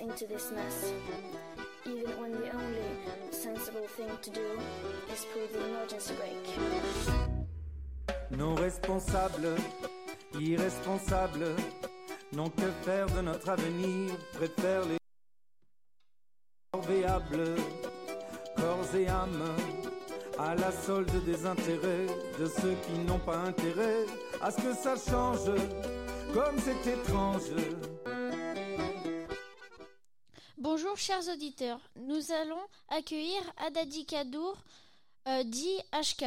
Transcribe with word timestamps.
into 0.00 0.26
this 0.26 0.50
mess. 0.50 0.92
Even 1.86 2.10
when 2.20 2.32
the 2.32 2.50
only 2.54 2.90
sensible 3.30 3.86
thing 3.96 4.10
to 4.22 4.30
do 4.30 4.58
is 5.12 5.26
pull 5.32 5.46
the 5.52 5.64
emergency 5.68 6.14
brake. 6.14 6.58
Nos 8.30 8.56
responsables, 8.56 9.58
irresponsables, 10.38 11.54
n'ont 12.32 12.50
que 12.50 12.70
faire 12.82 13.06
de 13.06 13.20
notre 13.20 13.50
avenir, 13.50 14.10
préfèrent 14.32 14.86
les 14.86 14.98
corvéables, 16.72 17.54
corps 18.56 18.96
et 18.96 19.08
âme, 19.08 19.54
à 20.38 20.54
la 20.54 20.72
solde 20.72 21.24
des 21.24 21.46
intérêts 21.46 22.06
de 22.40 22.46
ceux 22.46 22.74
qui 22.86 22.98
n'ont 23.06 23.20
pas 23.20 23.36
intérêt 23.36 24.06
à 24.42 24.50
ce 24.50 24.56
que 24.56 24.74
ça 24.74 24.94
change, 24.96 25.50
comme 26.32 26.58
c'est 26.58 26.90
étrange. 26.90 27.50
Chers 30.96 31.28
auditeurs, 31.28 31.80
nous 31.96 32.30
allons 32.30 32.62
accueillir 32.88 33.40
Adadi 33.56 34.06
Kadour, 34.06 34.56
euh, 35.26 35.42
dit 35.42 35.76
HK. 35.92 36.24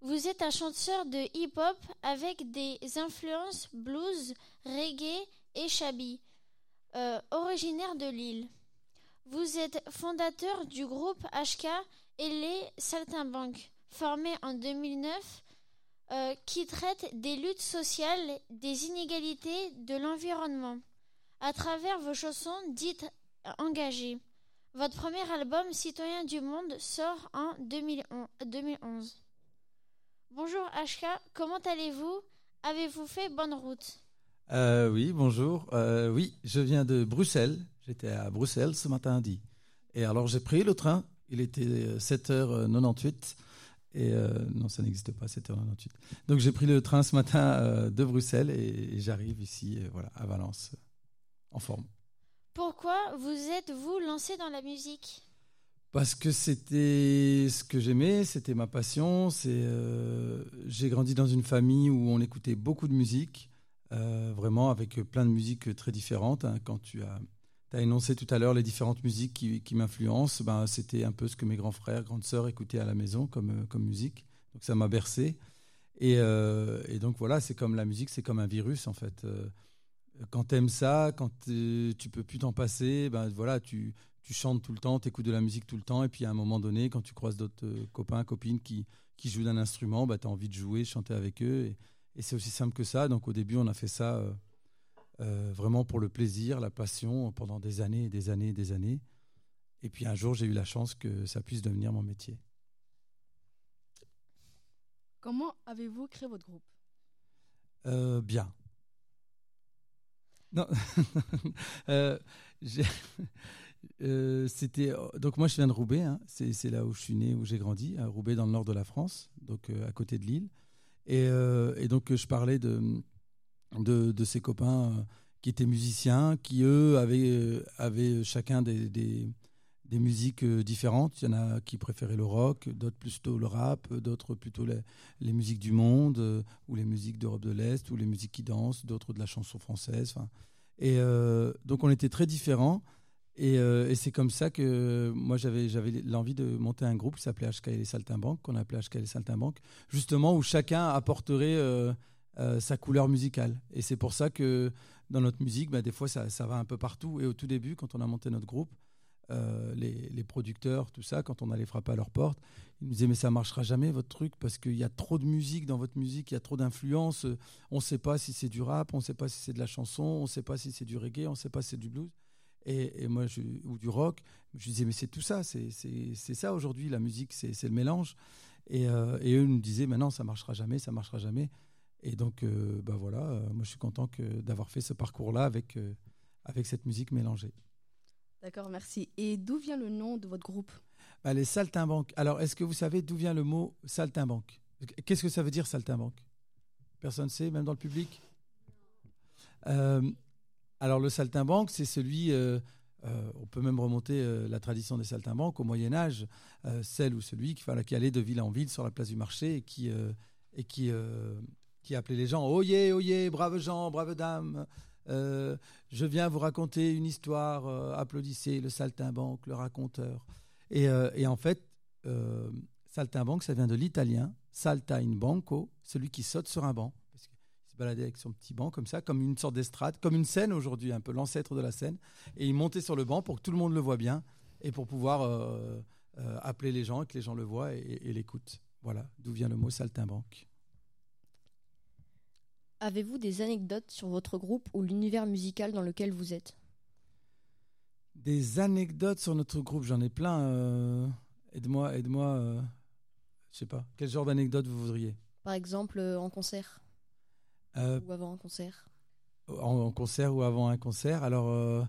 Vous 0.00 0.26
êtes 0.26 0.40
un 0.40 0.50
chanteur 0.50 1.04
de 1.04 1.18
hip-hop 1.36 1.76
avec 2.02 2.50
des 2.50 2.78
influences 2.96 3.68
blues, 3.74 4.32
reggae 4.64 5.26
et 5.54 5.68
shabby, 5.68 6.18
euh, 6.96 7.20
originaire 7.30 7.94
de 7.96 8.06
Lille. 8.06 8.48
Vous 9.26 9.58
êtes 9.58 9.82
fondateur 9.90 10.64
du 10.64 10.86
groupe 10.86 11.22
HK 11.32 11.66
et 12.18 12.28
les 12.28 12.62
Saltimbanques, 12.78 13.70
formé 13.90 14.30
en 14.42 14.54
2009, 14.54 15.42
euh, 16.12 16.34
qui 16.46 16.66
traite 16.66 17.06
des 17.12 17.36
luttes 17.36 17.60
sociales, 17.60 18.40
des 18.48 18.86
inégalités, 18.86 19.70
de 19.72 19.96
l'environnement, 19.96 20.78
à 21.40 21.52
travers 21.52 21.98
vos 22.00 22.14
chansons 22.14 22.58
dites 22.68 23.04
engagées. 23.58 24.18
Votre 24.74 24.96
premier 24.96 25.22
album, 25.32 25.64
Citoyen 25.72 26.24
du 26.24 26.40
Monde, 26.40 26.74
sort 26.78 27.28
en 27.32 27.52
2011. 27.64 29.20
Bonjour 30.30 30.64
HK, 30.84 31.06
comment 31.34 31.58
allez-vous? 31.58 32.20
Avez-vous 32.62 33.06
fait 33.06 33.28
bonne 33.34 33.54
route? 33.54 34.00
Euh, 34.52 34.90
Oui, 34.90 35.12
bonjour. 35.12 35.66
Euh, 35.72 36.08
oui, 36.10 36.38
je 36.44 36.60
viens 36.60 36.84
de 36.84 37.04
Bruxelles. 37.04 37.58
J'étais 37.86 38.08
à 38.10 38.30
Bruxelles 38.30 38.74
ce 38.76 38.86
matin 38.88 39.20
dit. 39.20 39.40
Et 39.94 40.04
alors 40.04 40.28
j'ai 40.28 40.40
pris 40.40 40.62
le 40.62 40.74
train. 40.74 41.04
Il 41.30 41.40
était 41.40 41.64
7h98. 41.98 43.36
Et 43.94 44.12
euh, 44.12 44.28
non, 44.54 44.68
ça 44.68 44.84
n'existe 44.84 45.10
pas, 45.12 45.26
7h98. 45.26 45.88
Donc 46.28 46.38
j'ai 46.38 46.52
pris 46.52 46.66
le 46.66 46.80
train 46.80 47.02
ce 47.02 47.16
matin 47.16 47.90
de 47.90 48.04
Bruxelles 48.04 48.50
et, 48.50 48.94
et 48.94 49.00
j'arrive 49.00 49.40
ici, 49.40 49.80
voilà, 49.92 50.10
à 50.14 50.26
Valence, 50.26 50.70
en 51.50 51.58
forme. 51.58 51.84
Pourquoi 52.54 52.96
vous 53.16 53.28
êtes-vous 53.28 54.00
lancé 54.06 54.36
dans 54.36 54.48
la 54.48 54.60
musique? 54.62 55.22
Parce 55.92 56.14
que 56.14 56.30
c'était 56.30 57.48
ce 57.48 57.64
que 57.64 57.80
j'aimais, 57.80 58.24
c'était 58.24 58.54
ma 58.54 58.66
passion. 58.66 59.28
Euh, 59.46 60.44
j'ai 60.66 60.88
grandi 60.88 61.14
dans 61.14 61.26
une 61.26 61.42
famille 61.42 61.90
où 61.90 62.10
on 62.10 62.20
écoutait 62.20 62.54
beaucoup 62.54 62.86
de 62.86 62.92
musique, 62.92 63.50
euh, 63.92 64.32
vraiment 64.36 64.70
avec 64.70 64.94
plein 65.10 65.26
de 65.26 65.30
musiques 65.30 65.74
très 65.74 65.90
différentes. 65.90 66.44
Hein. 66.44 66.58
Quand 66.64 66.78
tu 66.78 67.02
as, 67.02 67.20
énoncé 67.80 68.16
tout 68.16 68.26
à 68.30 68.38
l'heure 68.38 68.54
les 68.54 68.62
différentes 68.64 69.02
musiques 69.04 69.32
qui, 69.32 69.74
m'influencent, 69.74 70.42
ben, 70.42 70.66
c'était 70.66 71.04
un 71.04 71.12
peu 71.12 71.28
ce 71.28 71.36
que 71.36 71.44
mes 71.44 71.56
grands 71.56 71.72
frères, 71.72 72.02
grandes 72.02 72.24
sœurs 72.24 72.48
écoutaient 72.48 72.80
à 72.80 72.84
la 72.84 72.94
maison 72.94 73.26
comme, 73.26 73.66
comme 73.68 73.84
musique. 73.84 74.24
Donc 74.54 74.64
ça 74.64 74.74
m'a 74.74 74.88
bercé. 74.88 75.38
Euh, 76.02 76.82
et, 76.88 76.98
donc 76.98 77.16
voilà, 77.18 77.40
c'est 77.40 77.54
comme 77.54 77.74
la 77.74 77.84
musique, 77.84 78.10
c'est 78.10 78.22
comme 78.22 78.38
un 78.38 78.46
virus 78.46 78.86
en 78.86 78.92
fait. 78.92 79.24
Euh, 80.20 80.24
quand 80.30 80.44
t'aimes 80.44 80.68
ça, 80.68 81.12
quand 81.16 81.30
tu 81.44 82.10
peux 82.12 82.22
plus 82.22 82.38
t'en 82.38 82.52
passer, 82.52 83.10
ben 83.10 83.28
voilà, 83.28 83.60
tu, 83.60 83.94
tu 84.22 84.34
chantes 84.34 84.62
tout 84.62 84.72
le 84.72 84.78
temps, 84.78 85.00
tu 85.00 85.08
écoutes 85.08 85.26
de 85.26 85.32
la 85.32 85.40
musique 85.40 85.66
tout 85.66 85.76
le 85.76 85.82
temps, 85.82 86.04
et 86.04 86.08
puis 86.08 86.24
à 86.24 86.30
un 86.30 86.34
moment 86.34 86.60
donné, 86.60 86.90
quand 86.90 87.02
tu 87.02 87.14
croises 87.14 87.36
d'autres 87.36 87.64
euh, 87.66 87.86
copains, 87.92 88.24
copines 88.24 88.60
qui, 88.60 88.86
qui 89.16 89.30
jouent 89.30 89.44
d'un 89.44 89.56
instrument, 89.56 90.06
bah, 90.06 90.18
tu 90.18 90.26
as 90.26 90.30
envie 90.30 90.48
de 90.48 90.54
jouer, 90.54 90.84
chanter 90.84 91.14
avec 91.14 91.42
eux. 91.42 91.66
Et, 91.66 91.76
et 92.16 92.22
c'est 92.22 92.36
aussi 92.36 92.50
simple 92.50 92.74
que 92.74 92.84
ça. 92.84 93.08
Donc 93.08 93.28
au 93.28 93.32
début, 93.32 93.56
on 93.56 93.66
a 93.66 93.74
fait 93.74 93.88
ça 93.88 94.16
euh, 94.16 94.32
euh, 95.20 95.52
vraiment 95.52 95.84
pour 95.84 96.00
le 96.00 96.08
plaisir, 96.08 96.60
la 96.60 96.70
passion, 96.70 97.32
pendant 97.32 97.60
des 97.60 97.80
années 97.80 98.04
et 98.04 98.10
des 98.10 98.30
années 98.30 98.48
et 98.48 98.52
des 98.52 98.72
années. 98.72 99.00
Et 99.82 99.88
puis 99.88 100.06
un 100.06 100.14
jour, 100.14 100.34
j'ai 100.34 100.46
eu 100.46 100.52
la 100.52 100.64
chance 100.64 100.94
que 100.94 101.24
ça 101.24 101.40
puisse 101.40 101.62
devenir 101.62 101.92
mon 101.92 102.02
métier. 102.02 102.38
Comment 105.20 105.54
avez-vous 105.66 106.06
créé 106.08 106.28
votre 106.28 106.44
groupe? 106.46 106.64
Euh, 107.86 108.20
Bien. 108.20 108.52
Non, 110.52 110.66
euh, 111.88 112.18
euh, 114.02 114.48
c'était 114.48 114.92
donc 115.18 115.36
moi 115.36 115.46
je 115.48 115.56
viens 115.56 115.68
de 115.68 115.72
Roubaix, 115.72 116.02
hein. 116.02 116.20
c'est 116.26 116.70
là 116.70 116.84
où 116.84 116.92
je 116.92 117.00
suis 117.00 117.14
né, 117.14 117.34
où 117.34 117.44
j'ai 117.44 117.58
grandi, 117.58 117.96
à 117.98 118.06
Roubaix 118.06 118.34
dans 118.34 118.46
le 118.46 118.52
nord 118.52 118.64
de 118.64 118.72
la 118.72 118.84
France, 118.84 119.30
donc 119.42 119.70
euh, 119.70 119.88
à 119.88 119.92
côté 119.92 120.18
de 120.18 120.24
Lille. 120.24 120.48
Et, 121.06 121.28
donc 121.88 122.14
je 122.14 122.26
parlais 122.26 122.58
de 122.58 122.80
de, 123.78 124.38
copains 124.40 125.06
qui 125.42 125.50
étaient 125.50 125.66
musiciens, 125.66 126.36
qui 126.36 126.62
eux 126.62 126.98
avaient 126.98 127.62
avaient 127.78 128.22
chacun 128.24 128.62
des, 128.62 129.32
des 129.90 129.98
musiques 129.98 130.44
différentes. 130.44 131.20
Il 131.20 131.26
y 131.26 131.28
en 131.28 131.34
a 131.34 131.60
qui 131.60 131.76
préféraient 131.76 132.16
le 132.16 132.24
rock, 132.24 132.68
d'autres 132.68 132.96
plutôt 132.96 133.36
le 133.36 133.46
rap, 133.46 133.92
d'autres 133.92 134.34
plutôt 134.34 134.64
les, 134.64 135.32
musiques 135.32 135.58
du 135.58 135.72
monde, 135.72 136.44
ou 136.68 136.74
les 136.74 136.84
musiques 136.84 137.18
d'Europe 137.18 137.42
de 137.42 137.50
l'Est, 137.50 137.90
ou 137.90 137.96
les 137.96 138.06
musiques 138.06 138.32
qui 138.32 138.42
dansent, 138.42 138.86
d'autres 138.86 139.12
de 139.12 139.18
la 139.18 139.26
chanson 139.26 139.58
française. 139.58 140.14
Et 140.78 140.96
euh, 140.98 141.52
donc 141.64 141.84
on 141.84 141.90
était 141.90 142.08
très 142.08 142.26
différents. 142.26 142.82
Et, 143.36 143.58
euh, 143.58 143.94
c'est 143.94 144.10
comme 144.10 144.30
ça 144.30 144.50
que 144.50 145.12
moi 145.14 145.36
j'avais 145.36 145.68
l'envie 146.04 146.34
de 146.34 146.44
monter 146.44 146.84
un 146.84 146.94
groupe 146.94 147.16
qui 147.16 147.22
s'appelait 147.22 147.48
HK 147.48 147.68
et 147.68 147.76
les 147.76 147.84
Saltimbanques, 147.84 148.42
qu'on 148.42 148.56
appelait 148.56 148.80
HK 148.80 148.96
et 148.96 149.00
les 149.00 149.06
Saltimbanques, 149.06 149.60
justement 149.88 150.36
où 150.36 150.42
chacun 150.42 150.88
apporterait 150.88 151.54
euh, 151.56 151.92
euh, 152.38 152.60
sa 152.60 152.76
couleur 152.76 153.08
musicale. 153.08 153.60
Et 153.72 153.82
c'est 153.82 153.96
pour 153.96 154.12
ça 154.12 154.30
que 154.30 154.72
dans 155.10 155.20
notre 155.20 155.42
musique, 155.42 155.70
bah, 155.70 155.82
des 155.82 155.92
fois 155.92 156.08
ça, 156.08 156.28
ça 156.28 156.46
va 156.46 156.56
un 156.56 156.64
peu 156.64 156.76
partout. 156.76 157.20
Et 157.20 157.26
au 157.26 157.32
tout 157.32 157.46
début, 157.46 157.76
quand 157.76 157.94
on 157.94 158.00
a 158.00 158.06
monté 158.06 158.30
notre 158.30 158.46
groupe, 158.46 158.72
euh, 159.30 159.74
les, 159.74 160.08
les, 160.10 160.24
producteurs, 160.24 160.90
tout 160.90 161.02
ça, 161.02 161.22
quand 161.22 161.42
on 161.42 161.50
allait 161.50 161.66
frapper 161.66 161.92
à 161.92 161.96
leur 161.96 162.10
porte, 162.10 162.38
ils 162.80 162.88
nous 162.88 162.92
disaient 162.94 163.06
mais 163.06 163.14
ça 163.14 163.30
marchera 163.30 163.62
jamais 163.62 163.90
votre 163.90 164.08
truc 164.08 164.34
parce 164.36 164.58
qu'il 164.58 164.76
y 164.76 164.84
a 164.84 164.88
trop 164.88 165.18
de 165.18 165.24
musique 165.24 165.66
dans 165.66 165.76
votre 165.76 165.98
musique, 165.98 166.30
il 166.30 166.34
y 166.34 166.36
a 166.36 166.40
trop 166.40 166.56
d'influence. 166.56 167.26
On 167.70 167.76
ne 167.76 167.80
sait 167.80 167.98
pas 167.98 168.18
si 168.18 168.32
c'est 168.32 168.48
du 168.48 168.62
rap, 168.62 168.94
on 168.94 168.98
ne 168.98 169.02
sait 169.02 169.14
pas 169.14 169.28
si 169.28 169.40
c'est 169.40 169.52
de 169.52 169.58
la 169.58 169.66
chanson, 169.66 170.02
on 170.02 170.22
ne 170.22 170.26
sait 170.26 170.42
pas 170.42 170.56
si 170.56 170.72
c'est 170.72 170.84
du 170.84 170.96
reggae, 170.96 171.26
on 171.26 171.30
ne 171.30 171.36
sait 171.36 171.50
pas 171.50 171.62
si 171.62 171.70
c'est 171.70 171.76
du 171.76 171.90
blues. 171.90 172.10
Et, 172.66 173.04
et 173.04 173.08
moi, 173.08 173.26
je, 173.26 173.40
ou 173.64 173.78
du 173.78 173.88
rock, 173.88 174.20
je 174.54 174.64
disais 174.64 174.84
mais 174.84 174.92
c'est 174.92 175.06
tout 175.06 175.22
ça, 175.22 175.42
c'est 175.42 175.70
ça 175.70 176.52
aujourd'hui 176.52 176.88
la 176.88 176.98
musique, 176.98 177.32
c'est 177.32 177.62
le 177.62 177.70
mélange. 177.70 178.16
Et, 178.66 178.88
euh, 178.88 179.18
et, 179.22 179.34
eux 179.34 179.46
nous 179.46 179.58
disaient 179.58 179.86
mais 179.86 179.98
non 179.98 180.10
ça 180.10 180.22
marchera 180.22 180.52
jamais, 180.52 180.78
ça 180.78 180.92
marchera 180.92 181.18
jamais. 181.18 181.50
Et 182.02 182.16
donc 182.16 182.42
euh, 182.42 182.80
bah 182.82 182.96
voilà, 182.96 183.18
euh, 183.18 183.40
moi 183.52 183.64
je 183.64 183.70
suis 183.70 183.78
content 183.78 184.08
d'avoir 184.42 184.70
fait 184.70 184.80
ce 184.80 184.92
parcours 184.92 185.32
là 185.32 185.44
avec 185.44 185.76
euh, 185.76 185.94
avec 186.44 186.66
cette 186.66 186.86
musique 186.86 187.12
mélangée. 187.12 187.52
D'accord, 188.42 188.70
merci. 188.70 189.10
Et 189.18 189.36
d'où 189.36 189.58
vient 189.58 189.76
le 189.76 189.90
nom 189.90 190.16
de 190.16 190.26
votre 190.26 190.42
groupe? 190.42 190.72
Bah, 191.22 191.34
Les 191.34 191.44
saltimbanques. 191.44 192.12
Alors, 192.16 192.40
est-ce 192.40 192.56
que 192.56 192.64
vous 192.64 192.72
savez 192.72 193.02
d'où 193.02 193.16
vient 193.16 193.34
le 193.34 193.44
mot 193.44 193.74
saltimbanque? 193.84 194.60
Qu'est-ce 195.04 195.22
que 195.22 195.28
ça 195.28 195.42
veut 195.42 195.50
dire 195.50 195.66
saltimbanque? 195.66 196.16
Personne 197.00 197.26
ne 197.26 197.30
sait, 197.30 197.50
même 197.50 197.64
dans 197.64 197.72
le 197.72 197.78
public? 197.78 198.22
Euh, 199.66 200.10
Alors, 200.80 201.00
le 201.00 201.10
saltimbanque, 201.10 201.70
c'est 201.70 201.84
celui. 201.84 202.32
Euh, 202.32 202.60
euh, 203.04 203.32
on 203.40 203.46
peut 203.46 203.60
même 203.60 203.78
remonter 203.78 204.22
la 204.48 204.60
tradition 204.60 204.96
des 204.96 205.04
saltimbanques 205.04 205.60
au 205.60 205.64
Moyen 205.64 205.92
Âge, 205.92 206.26
celle 206.82 207.14
ou 207.14 207.20
celui 207.20 207.54
qui, 207.54 207.64
qui 207.86 207.94
allait 207.94 208.10
de 208.10 208.20
ville 208.20 208.40
en 208.42 208.50
ville 208.50 208.68
sur 208.68 208.84
la 208.84 208.90
place 208.90 209.08
du 209.08 209.16
marché 209.16 209.56
et 209.56 209.62
qui 209.62 209.90
et 210.52 210.64
qui 210.64 210.90
qui 211.82 211.94
appelait 211.94 212.16
les 212.16 212.26
gens 212.26 212.46
oyez 212.46 212.92
oyez 212.92 213.30
braves 213.30 213.56
gens 213.56 213.90
braves 213.90 214.14
dames 214.14 214.66
euh, 215.10 215.56
je 215.88 216.06
viens 216.06 216.28
vous 216.28 216.38
raconter 216.38 216.92
une 216.92 217.04
histoire, 217.04 217.66
euh, 217.66 217.94
applaudissez 217.94 218.60
le 218.60 218.70
saltimbanque, 218.70 219.46
le 219.46 219.54
raconteur. 219.54 220.24
Et, 220.70 220.88
euh, 220.88 221.10
en 221.26 221.36
fait, 221.36 221.62
saltimbanque, 222.88 223.42
ça 223.42 223.54
vient 223.54 223.66
de 223.66 223.74
l'italien 223.74 224.32
salta 224.52 224.96
in 224.96 225.14
banco, 225.14 225.70
celui 225.82 226.10
qui 226.10 226.22
saute 226.22 226.48
sur 226.48 226.64
un 226.64 226.72
banc. 226.72 226.92
Parce 227.12 227.26
qu'il 227.26 227.36
se 227.70 227.76
baladait 227.76 228.02
avec 228.02 228.16
son 228.16 228.32
petit 228.32 228.54
banc 228.54 228.70
comme 228.70 228.86
ça, 228.86 229.00
comme 229.00 229.20
une 229.20 229.36
sorte 229.36 229.54
d'estrade, 229.54 229.98
comme 230.00 230.14
une 230.14 230.24
scène 230.24 230.52
aujourd'hui, 230.52 230.92
un 230.92 231.00
peu 231.00 231.12
l'ancêtre 231.12 231.54
de 231.54 231.60
la 231.60 231.72
scène. 231.72 231.98
Et 232.36 232.48
il 232.48 232.54
montait 232.54 232.80
sur 232.80 232.96
le 232.96 233.04
banc 233.04 233.22
pour 233.22 233.36
que 233.36 233.42
tout 233.42 233.52
le 233.52 233.58
monde 233.58 233.74
le 233.74 233.80
voit 233.80 233.96
bien 233.96 234.22
et 234.60 234.72
pour 234.72 234.86
pouvoir 234.86 235.50
appeler 236.42 236.72
les 236.72 236.84
gens 236.84 237.02
et 237.02 237.06
que 237.06 237.14
les 237.14 237.22
gens 237.22 237.34
le 237.34 237.44
voient 237.44 237.74
et, 237.74 238.00
et 238.02 238.12
l'écoutent. 238.12 238.60
Voilà 238.82 239.08
d'où 239.18 239.32
vient 239.32 239.48
le 239.48 239.56
mot 239.56 239.70
saltimbanque. 239.70 240.49
Avez-vous 242.80 243.18
des 243.18 243.42
anecdotes 243.42 243.90
sur 243.90 244.08
votre 244.08 244.38
groupe 244.38 244.68
ou 244.72 244.82
l'univers 244.82 245.26
musical 245.26 245.72
dans 245.72 245.82
lequel 245.82 246.12
vous 246.12 246.32
êtes? 246.32 246.56
Des 248.14 248.58
anecdotes 248.58 249.18
sur 249.18 249.34
notre 249.34 249.60
groupe, 249.60 249.82
j'en 249.82 250.00
ai 250.00 250.08
plein. 250.08 250.40
Euh, 250.40 251.06
aide-moi, 251.52 251.96
aide-moi. 251.96 252.26
Euh, 252.36 252.60
je 253.52 253.58
sais 253.58 253.66
pas. 253.66 253.84
Quel 253.98 254.08
genre 254.08 254.24
d'anecdote 254.24 254.66
vous 254.66 254.80
voudriez? 254.80 255.14
Par 255.42 255.52
exemple, 255.52 255.98
euh, 255.98 256.18
en 256.18 256.30
concert 256.30 256.80
euh, 257.76 258.00
ou 258.00 258.12
avant 258.12 258.32
un 258.32 258.36
concert 258.36 258.88
en, 259.46 259.78
en, 259.78 259.92
concert 259.92 260.34
ou 260.34 260.42
avant 260.42 260.68
un 260.68 260.78
concert. 260.78 261.22
Alors, 261.22 261.86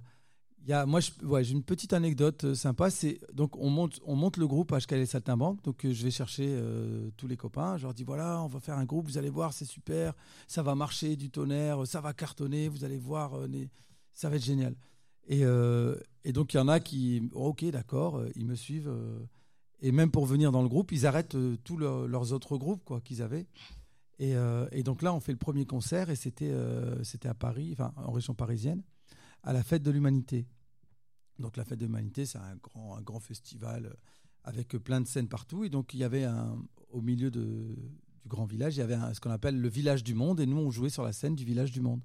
y 0.69 0.73
a, 0.73 0.85
moi, 0.85 0.99
j'ai 0.99 1.51
une 1.51 1.63
petite 1.63 1.93
anecdote 1.93 2.43
euh, 2.45 2.53
sympa. 2.55 2.89
C'est 2.89 3.19
donc 3.33 3.57
on 3.57 3.69
monte, 3.69 3.99
on 4.05 4.15
monte 4.15 4.37
le 4.37 4.47
groupe 4.47 4.71
HKL 4.71 5.07
Saltimbanque. 5.07 5.63
Donc 5.63 5.85
euh, 5.85 5.93
je 5.93 6.03
vais 6.03 6.11
chercher 6.11 6.45
euh, 6.47 7.09
tous 7.17 7.27
les 7.27 7.37
copains. 7.37 7.77
Je 7.77 7.83
leur 7.83 7.93
dis 7.93 8.03
voilà, 8.03 8.41
on 8.43 8.47
va 8.47 8.59
faire 8.59 8.77
un 8.77 8.85
groupe. 8.85 9.07
Vous 9.07 9.17
allez 9.17 9.29
voir, 9.29 9.53
c'est 9.53 9.65
super. 9.65 10.13
Ça 10.47 10.61
va 10.61 10.75
marcher 10.75 11.15
du 11.15 11.29
tonnerre. 11.29 11.85
Ça 11.87 12.01
va 12.01 12.13
cartonner. 12.13 12.67
Vous 12.67 12.83
allez 12.83 12.97
voir, 12.97 13.33
ça 14.13 14.29
va 14.29 14.35
être 14.35 14.43
génial. 14.45 14.75
Et, 15.27 15.41
et 16.23 16.33
donc 16.33 16.53
il 16.53 16.57
y 16.57 16.59
en 16.59 16.67
a 16.67 16.79
qui, 16.79 17.29
oh, 17.33 17.47
ok, 17.49 17.65
d'accord, 17.71 18.21
ils 18.35 18.45
me 18.45 18.55
suivent. 18.55 18.91
et 19.81 19.91
même 19.91 20.11
pour 20.11 20.25
venir 20.25 20.51
dans 20.51 20.61
le 20.63 20.67
groupe, 20.67 20.91
ils 20.91 21.05
arrêtent 21.05 21.37
tous 21.63 21.77
leurs- 21.77 22.33
autres 22.33 22.57
groupes 22.57 22.83
quoi 22.83 23.01
qu'ils 23.01 23.21
avaient. 23.21 23.45
Et, 24.19 24.33
et 24.71 24.83
donc 24.83 25.01
là, 25.03 25.13
on 25.13 25.19
fait 25.19 25.31
le 25.31 25.37
premier 25.37 25.65
concert 25.65 26.09
et 26.09 26.15
c'était 26.15 26.53
c'était 27.03 27.29
à 27.29 27.33
Paris, 27.35 27.69
enfin 27.73 27.93
en 27.97 28.11
région 28.11 28.33
parisienne, 28.33 28.81
à 29.43 29.53
la 29.53 29.63
fête 29.63 29.83
de 29.83 29.91
l'humanité. 29.91 30.47
Donc 31.39 31.57
la 31.57 31.65
fête 31.65 31.79
de 31.79 31.85
l'humanité, 31.85 32.25
c'est 32.25 32.37
un 32.37 32.55
grand, 32.57 32.95
un 32.95 33.01
grand 33.01 33.19
festival 33.19 33.87
euh, 33.87 33.93
avec 34.43 34.69
plein 34.69 35.01
de 35.01 35.07
scènes 35.07 35.27
partout. 35.27 35.63
Et 35.63 35.69
donc 35.69 35.93
il 35.93 35.99
y 35.99 36.03
avait 36.03 36.27
au 36.89 37.01
milieu 37.01 37.31
du 37.31 37.75
grand 38.27 38.45
village, 38.45 38.75
il 38.75 38.79
y 38.79 38.83
avait 38.83 38.97
ce 39.13 39.19
qu'on 39.19 39.31
appelle 39.31 39.59
le 39.59 39.69
village 39.69 40.03
du 40.03 40.13
monde. 40.13 40.39
Et 40.39 40.45
nous, 40.45 40.57
on 40.57 40.71
jouait 40.71 40.89
sur 40.89 41.03
la 41.03 41.13
scène 41.13 41.35
du 41.35 41.45
village 41.45 41.71
du 41.71 41.81
monde. 41.81 42.01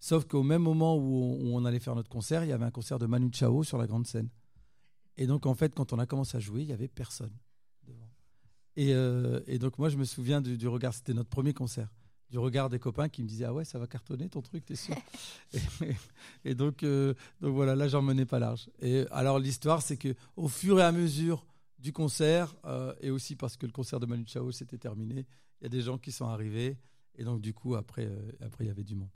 Sauf 0.00 0.26
qu'au 0.26 0.42
même 0.42 0.62
moment 0.62 0.96
où 0.96 1.38
on, 1.42 1.64
allait 1.64 1.80
faire 1.80 1.96
notre 1.96 2.08
concert, 2.08 2.44
il 2.44 2.50
y 2.50 2.52
avait 2.52 2.64
un 2.64 2.70
concert 2.70 2.98
de 2.98 3.06
Manu 3.06 3.30
Chao 3.32 3.64
sur 3.64 3.78
la 3.78 3.86
grande 3.86 4.06
scène. 4.06 4.28
Et 5.16 5.26
donc 5.26 5.46
en 5.46 5.54
fait, 5.54 5.74
quand 5.74 5.92
on 5.92 5.98
a 5.98 6.06
commencé 6.06 6.36
à 6.36 6.40
jouer, 6.40 6.62
il 6.62 6.68
y 6.68 6.72
avait 6.72 6.88
personne 6.88 7.32
devant. 7.84 8.08
Et, 8.76 8.94
euh, 8.94 9.40
donc 9.58 9.78
moi, 9.78 9.88
je 9.88 9.96
me 9.96 10.04
souviens 10.04 10.40
du 10.40 10.68
regard. 10.68 10.94
C'était 10.94 11.14
notre 11.14 11.30
premier 11.30 11.52
concert. 11.52 11.90
Du 12.30 12.38
regard 12.38 12.68
des 12.68 12.78
copains 12.78 13.08
qui 13.08 13.22
me 13.22 13.28
disaient 13.28 13.46
ah 13.46 13.54
ouais 13.54 13.64
ça 13.64 13.78
va 13.78 13.86
cartonner 13.86 14.28
ton 14.28 14.42
truc 14.42 14.64
t'es 14.66 14.76
sûr 14.76 14.94
et, 15.54 15.60
et 16.44 16.54
donc 16.54 16.82
euh, 16.82 17.14
donc 17.40 17.54
voilà 17.54 17.74
là 17.74 17.88
j'en 17.88 18.02
menais 18.02 18.26
pas 18.26 18.38
large. 18.38 18.68
Et 18.80 19.06
alors 19.10 19.38
l'histoire 19.38 19.80
c'est 19.80 19.96
que 19.96 20.14
au 20.36 20.48
fur 20.48 20.78
et 20.78 20.82
à 20.82 20.92
mesure 20.92 21.46
du 21.78 21.92
concert 21.92 22.54
euh, 22.66 22.94
et 23.00 23.10
aussi 23.10 23.34
parce 23.34 23.56
que 23.56 23.64
le 23.64 23.72
concert 23.72 23.98
de 23.98 24.06
Manu 24.06 24.24
Chao 24.26 24.52
s'était 24.52 24.78
terminé 24.78 25.26
il 25.60 25.64
y 25.64 25.66
a 25.66 25.70
des 25.70 25.80
gens 25.80 25.96
qui 25.96 26.12
sont 26.12 26.26
arrivés 26.26 26.76
et 27.14 27.24
donc 27.24 27.40
du 27.40 27.54
coup 27.54 27.76
après 27.76 28.04
euh, 28.04 28.30
après 28.40 28.64
il 28.64 28.68
y 28.68 28.70
avait 28.70 28.84
du 28.84 28.94
monde. 28.94 29.08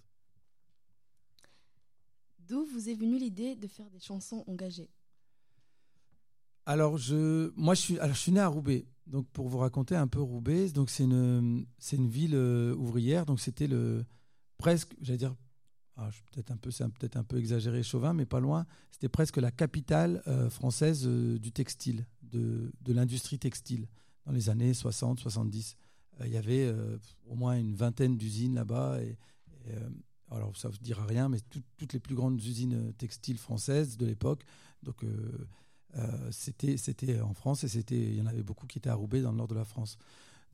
D'où 2.39 2.65
vous 2.65 2.89
est 2.89 2.95
venue 2.95 3.19
l'idée 3.19 3.57
de 3.57 3.69
faire 3.69 3.89
des 3.91 4.01
chansons 4.01 4.43
engagées? 4.47 4.91
Alors, 6.67 6.97
je, 6.99 7.53
moi, 7.57 7.75
je 7.75 7.81
suis, 7.81 7.99
alors, 7.99 8.15
je 8.15 8.21
suis 8.21 8.33
né 8.33 8.41
à 8.41 8.49
Roubaix. 8.49 8.85
Donc, 9.07 9.27
pour 9.33 9.49
vous 9.49 9.59
raconter 9.59 9.97
un 9.97 10.07
peu 10.07 10.21
Roubaix, 10.21 10.69
donc 10.71 10.89
c'est 10.91 11.05
une, 11.05 11.67
c'est 11.79 11.97
une 11.97 12.09
ville 12.09 12.35
euh, 12.35 12.75
ouvrière. 12.77 13.27
Donc, 13.27 13.41
c'était 13.41 13.67
le 13.67 14.05
presque, 14.59 14.95
j'allais 15.01 15.19
dire, 15.19 15.35
ah, 15.97 16.09
peut-être 16.33 16.51
un 16.53 16.57
peu, 16.57 16.71
c'est 16.71 16.89
peut-être 16.89 17.17
un 17.17 17.25
peu 17.25 17.37
exagéré, 17.39 17.83
chauvin, 17.83 18.13
mais 18.15 18.27
pas 18.27 18.41
loin. 18.41 18.65
C'était 18.91 19.09
presque 19.09 19.37
la 19.39 19.51
capitale 19.51 20.23
euh, 20.27 20.49
française 20.49 21.03
euh, 21.07 21.39
du 21.39 21.53
textile, 21.53 22.07
de, 22.23 22.73
de 22.81 22.93
l'industrie 22.93 23.39
textile, 23.39 23.89
dans 24.25 24.33
les 24.33 24.49
années 24.49 24.73
60, 24.73 25.19
70. 25.21 25.77
Euh, 26.21 26.27
Il 26.27 26.33
y 26.33 26.37
avait 26.37 26.73
au 27.27 27.35
moins 27.35 27.59
une 27.59 27.75
vingtaine 27.75 28.17
d'usines 28.17 28.55
là-bas. 28.55 28.99
Alors, 30.31 30.57
ça 30.57 30.69
ne 30.69 30.73
vous 30.73 30.79
dira 30.79 31.05
rien, 31.05 31.29
mais 31.29 31.41
tout- 31.51 31.63
toutes 31.77 31.93
les 31.93 32.01
plus 32.01 32.15
grandes 32.15 32.43
usines 32.43 32.95
textiles 32.95 33.37
françaises 33.37 33.97
de 33.99 34.07
l'époque. 34.07 34.45
C'était 36.31 36.77
c'était 36.77 37.21
en 37.21 37.35
France 37.35 37.65
et 37.65 37.69
c'était 37.69 38.01
il 38.01 38.17
y 38.17 38.23
en 38.23 38.27
avait 38.27 38.43
beaucoup 38.43 38.67
qui 38.67 38.79
étaient 38.79 38.91
à 38.91 38.95
Roubaix 38.95 39.21
dans 39.21 39.31
le 39.31 39.37
nord 39.37 39.49
de 39.49 39.55
la 39.55 39.65
France. 39.65 39.99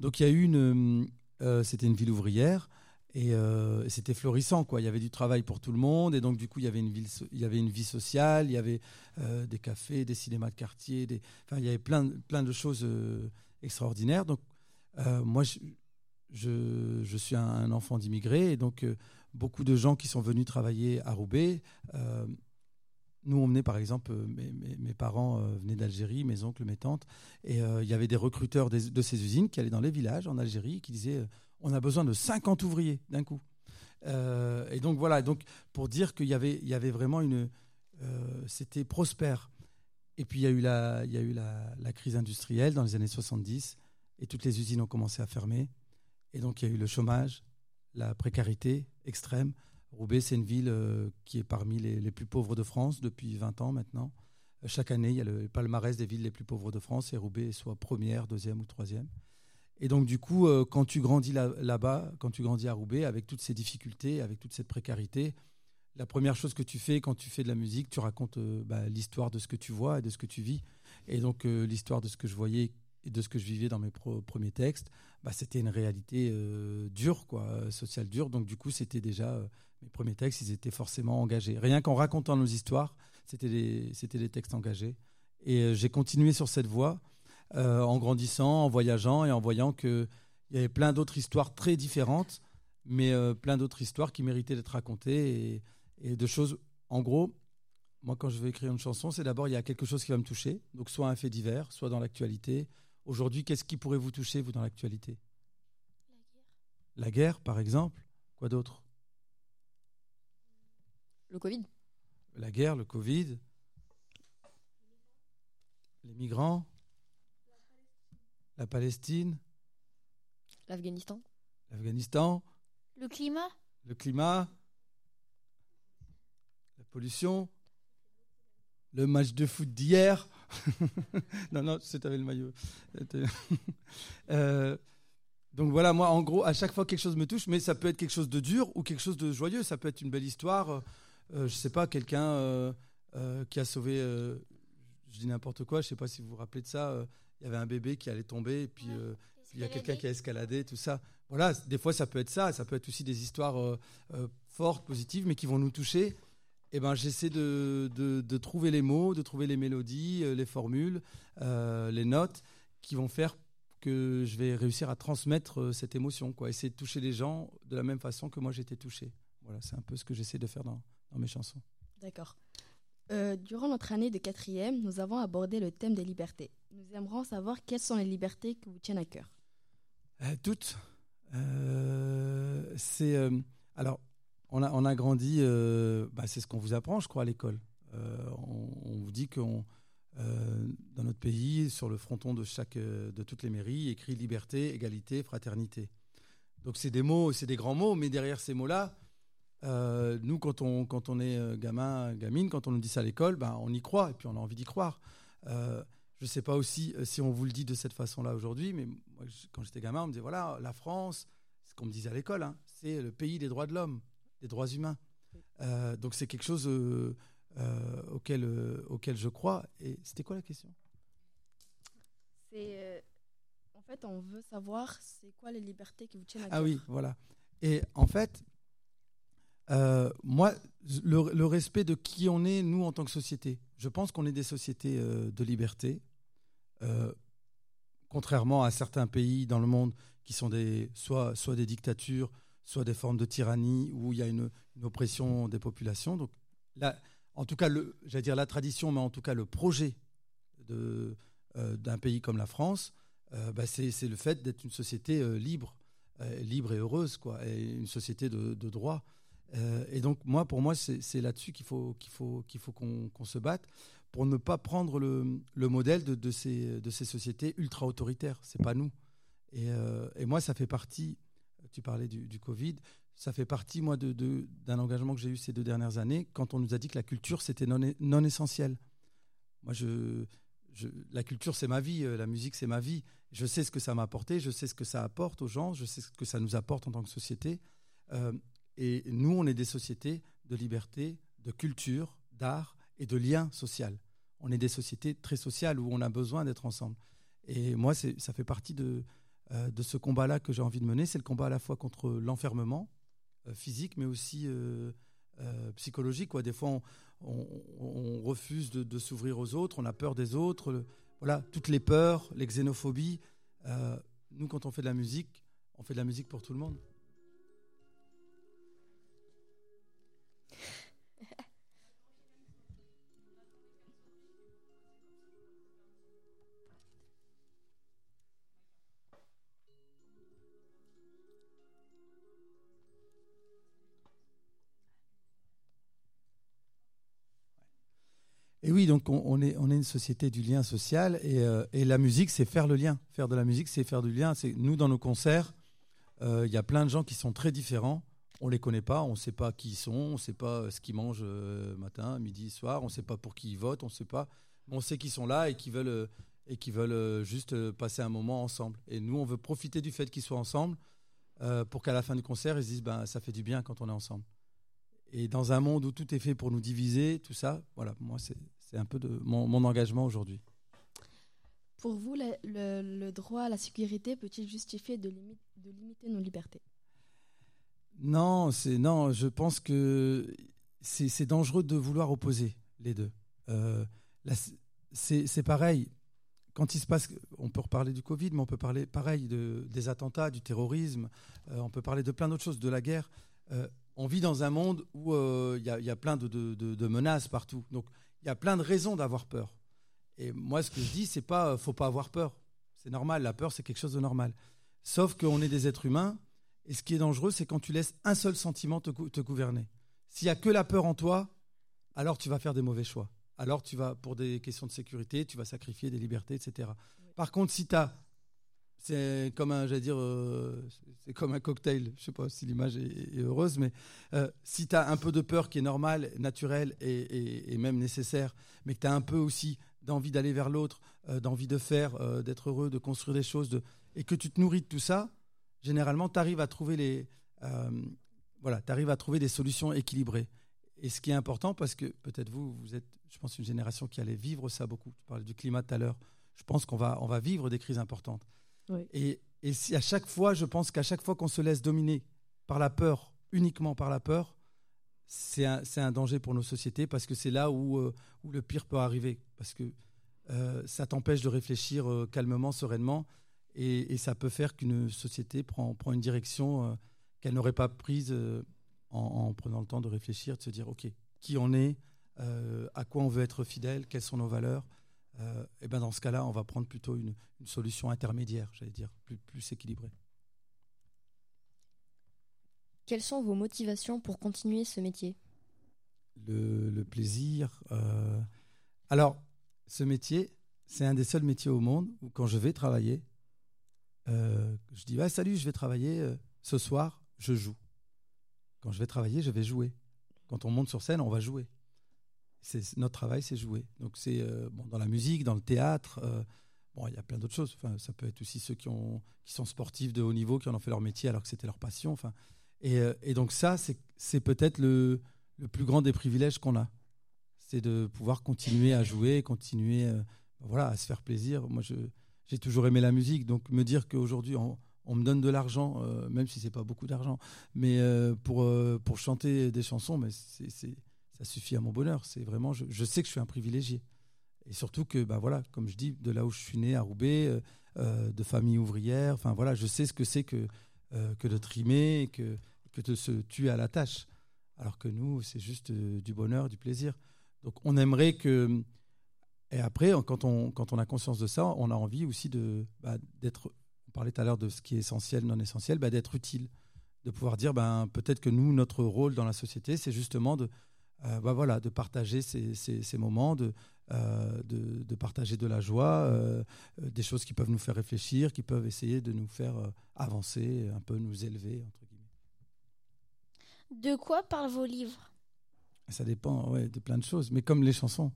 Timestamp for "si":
146.07-146.21, 207.05-207.21, 417.53-417.67, 422.29-422.47, 424.45-424.67, 449.53-449.77, 526.27-526.41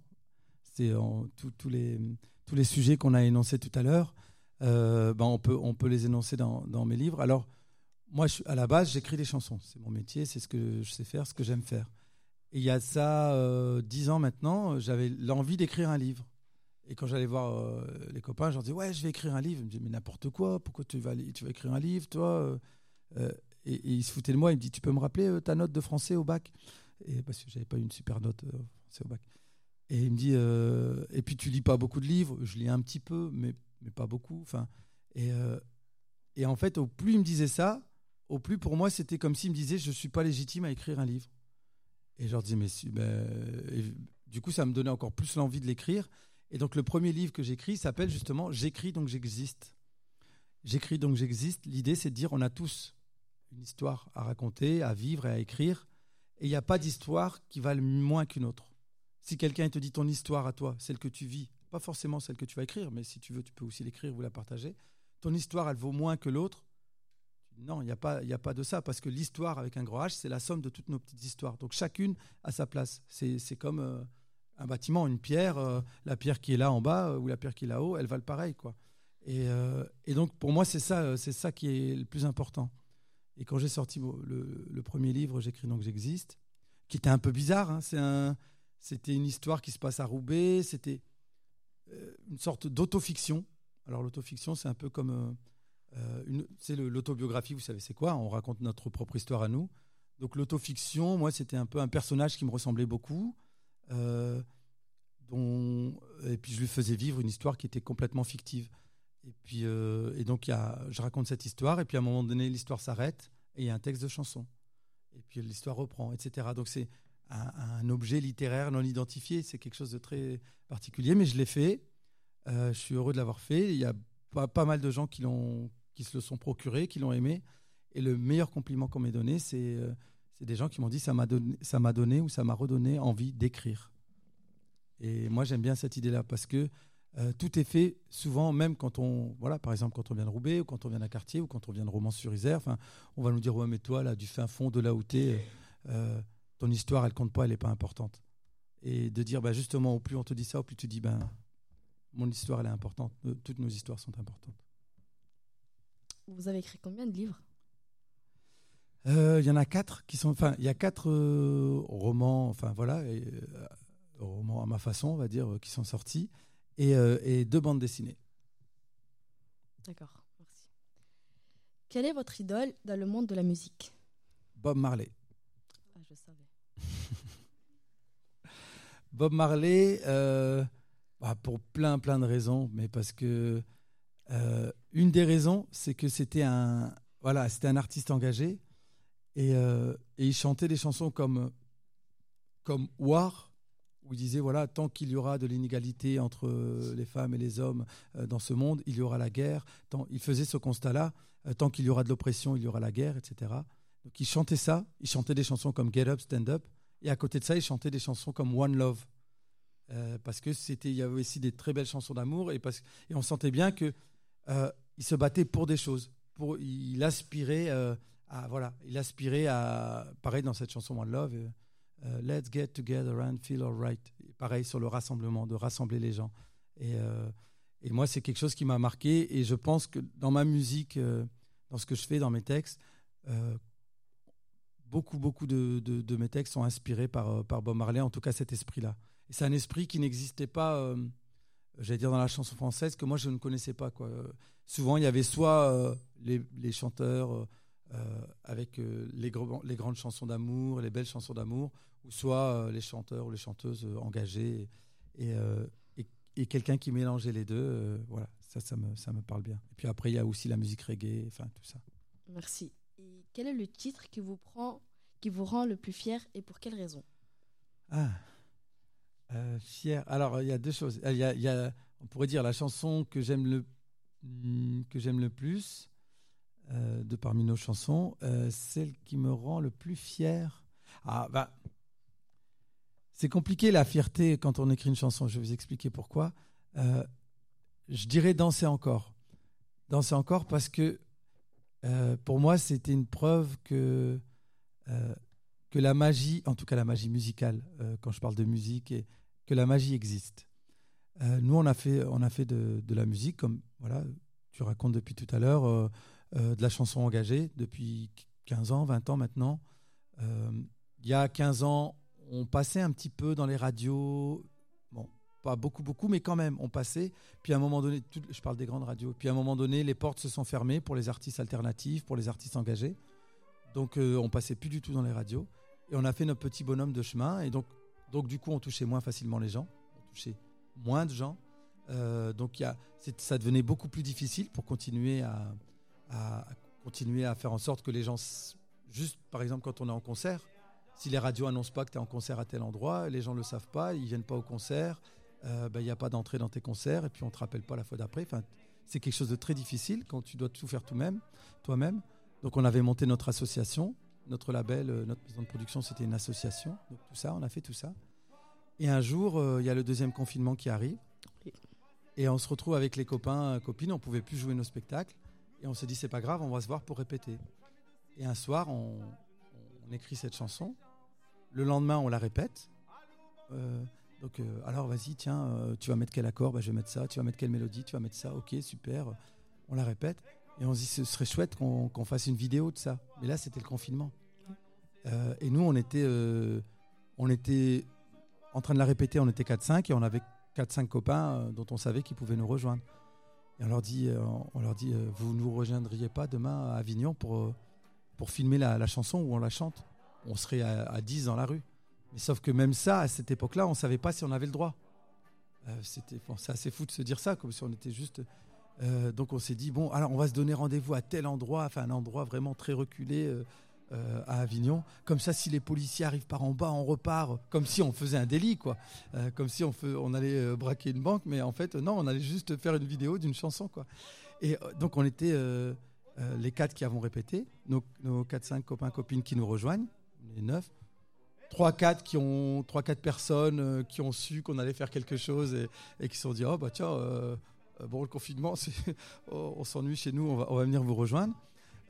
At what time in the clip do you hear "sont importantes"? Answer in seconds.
153.99-154.65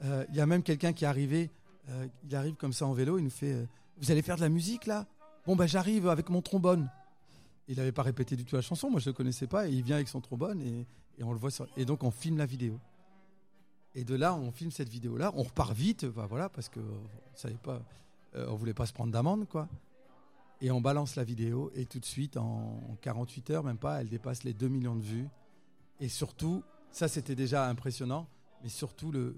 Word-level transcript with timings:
Euh, 0.05 0.25
il 0.31 0.37
y 0.37 0.41
a 0.41 0.47
même 0.47 0.63
quelqu'un 0.63 0.93
qui 0.93 1.05
est 1.05 1.09
arrivé, 1.09 1.51
euh, 1.89 2.07
il 2.25 2.35
arrive 2.35 2.55
comme 2.55 2.73
ça 2.73 2.87
en 2.87 2.93
vélo, 2.93 3.19
il 3.19 3.25
nous 3.25 3.31
fait 3.31 3.67
Vous 3.99 4.11
allez 4.11 4.23
faire 4.23 4.37
de 4.37 4.41
la 4.41 4.49
musique 4.49 4.87
là? 4.87 5.07
Bon, 5.47 5.57
bah 5.57 5.67
j'arrive 5.67 6.09
avec 6.09 6.29
mon 6.29 6.43
trombone. 6.43 6.91
Il 7.69 7.77
n'avait 7.77 7.93
pas 7.93 8.03
répété 8.03 8.37
du 8.37 8.45
tout 8.45 8.57
la 8.57 8.63
chanson, 8.63 8.91
moi 8.91 9.01
je 9.01 9.09
ne 9.09 9.13
le 9.13 9.17
connaissais 9.17 9.47
pas, 9.47 9.69
et 9.69 9.73
il 9.73 9.83
vient 9.83 9.97
avec 9.97 10.09
son 10.09 10.21
trombone 10.21 10.61
et, 10.61 10.87
on 11.23 11.33
le 11.33 11.39
voit 11.39 11.51
Et 11.77 11.85
donc 11.85 12.03
on 12.03 12.11
filme 12.11 12.39
la 12.39 12.47
vidéo. 12.47 12.81
Et 13.95 14.03
de 14.03 14.17
là, 14.17 14.35
on 14.35 14.51
filme 14.51 14.73
cette 14.73 14.89
vidéo-là, 14.89 15.31
on 15.37 15.43
repart 15.43 15.73
vite, 15.73 16.07
bah, 16.07 16.27
voilà, 16.29 16.49
parce 16.49 16.69
que 16.69 16.81
on 16.81 17.37
savait 17.37 17.55
pas, 17.55 17.81
on 18.35 18.57
voulait 18.57 18.75
pas 18.75 18.87
se 18.87 18.93
prendre 18.93 19.13
d'amende, 19.13 19.47
quoi. 19.47 19.69
Et 20.61 20.71
on 20.71 20.81
balance 20.81 21.15
la 21.15 21.25
vidéo, 21.25 21.71
et 21.75 21.87
tout 21.87 22.01
de 22.01 22.05
suite, 22.05 22.37
en 22.37 22.97
48 23.03 23.51
heures, 23.51 23.65
même 23.65 23.77
pas, 23.77 24.01
elle 24.01 24.09
dépasse 24.09 24.43
les 24.43 24.55
2 24.55 24.69
millions 24.69 24.97
de 24.97 25.03
vues. 25.03 25.29
Et 26.01 26.09
surtout, 26.09 26.63
ça 26.91 27.09
c'était 27.09 27.35
déjà 27.35 27.69
impressionnant, 27.69 28.27
mais 28.63 28.69
surtout 28.69 29.13
le, 29.13 29.35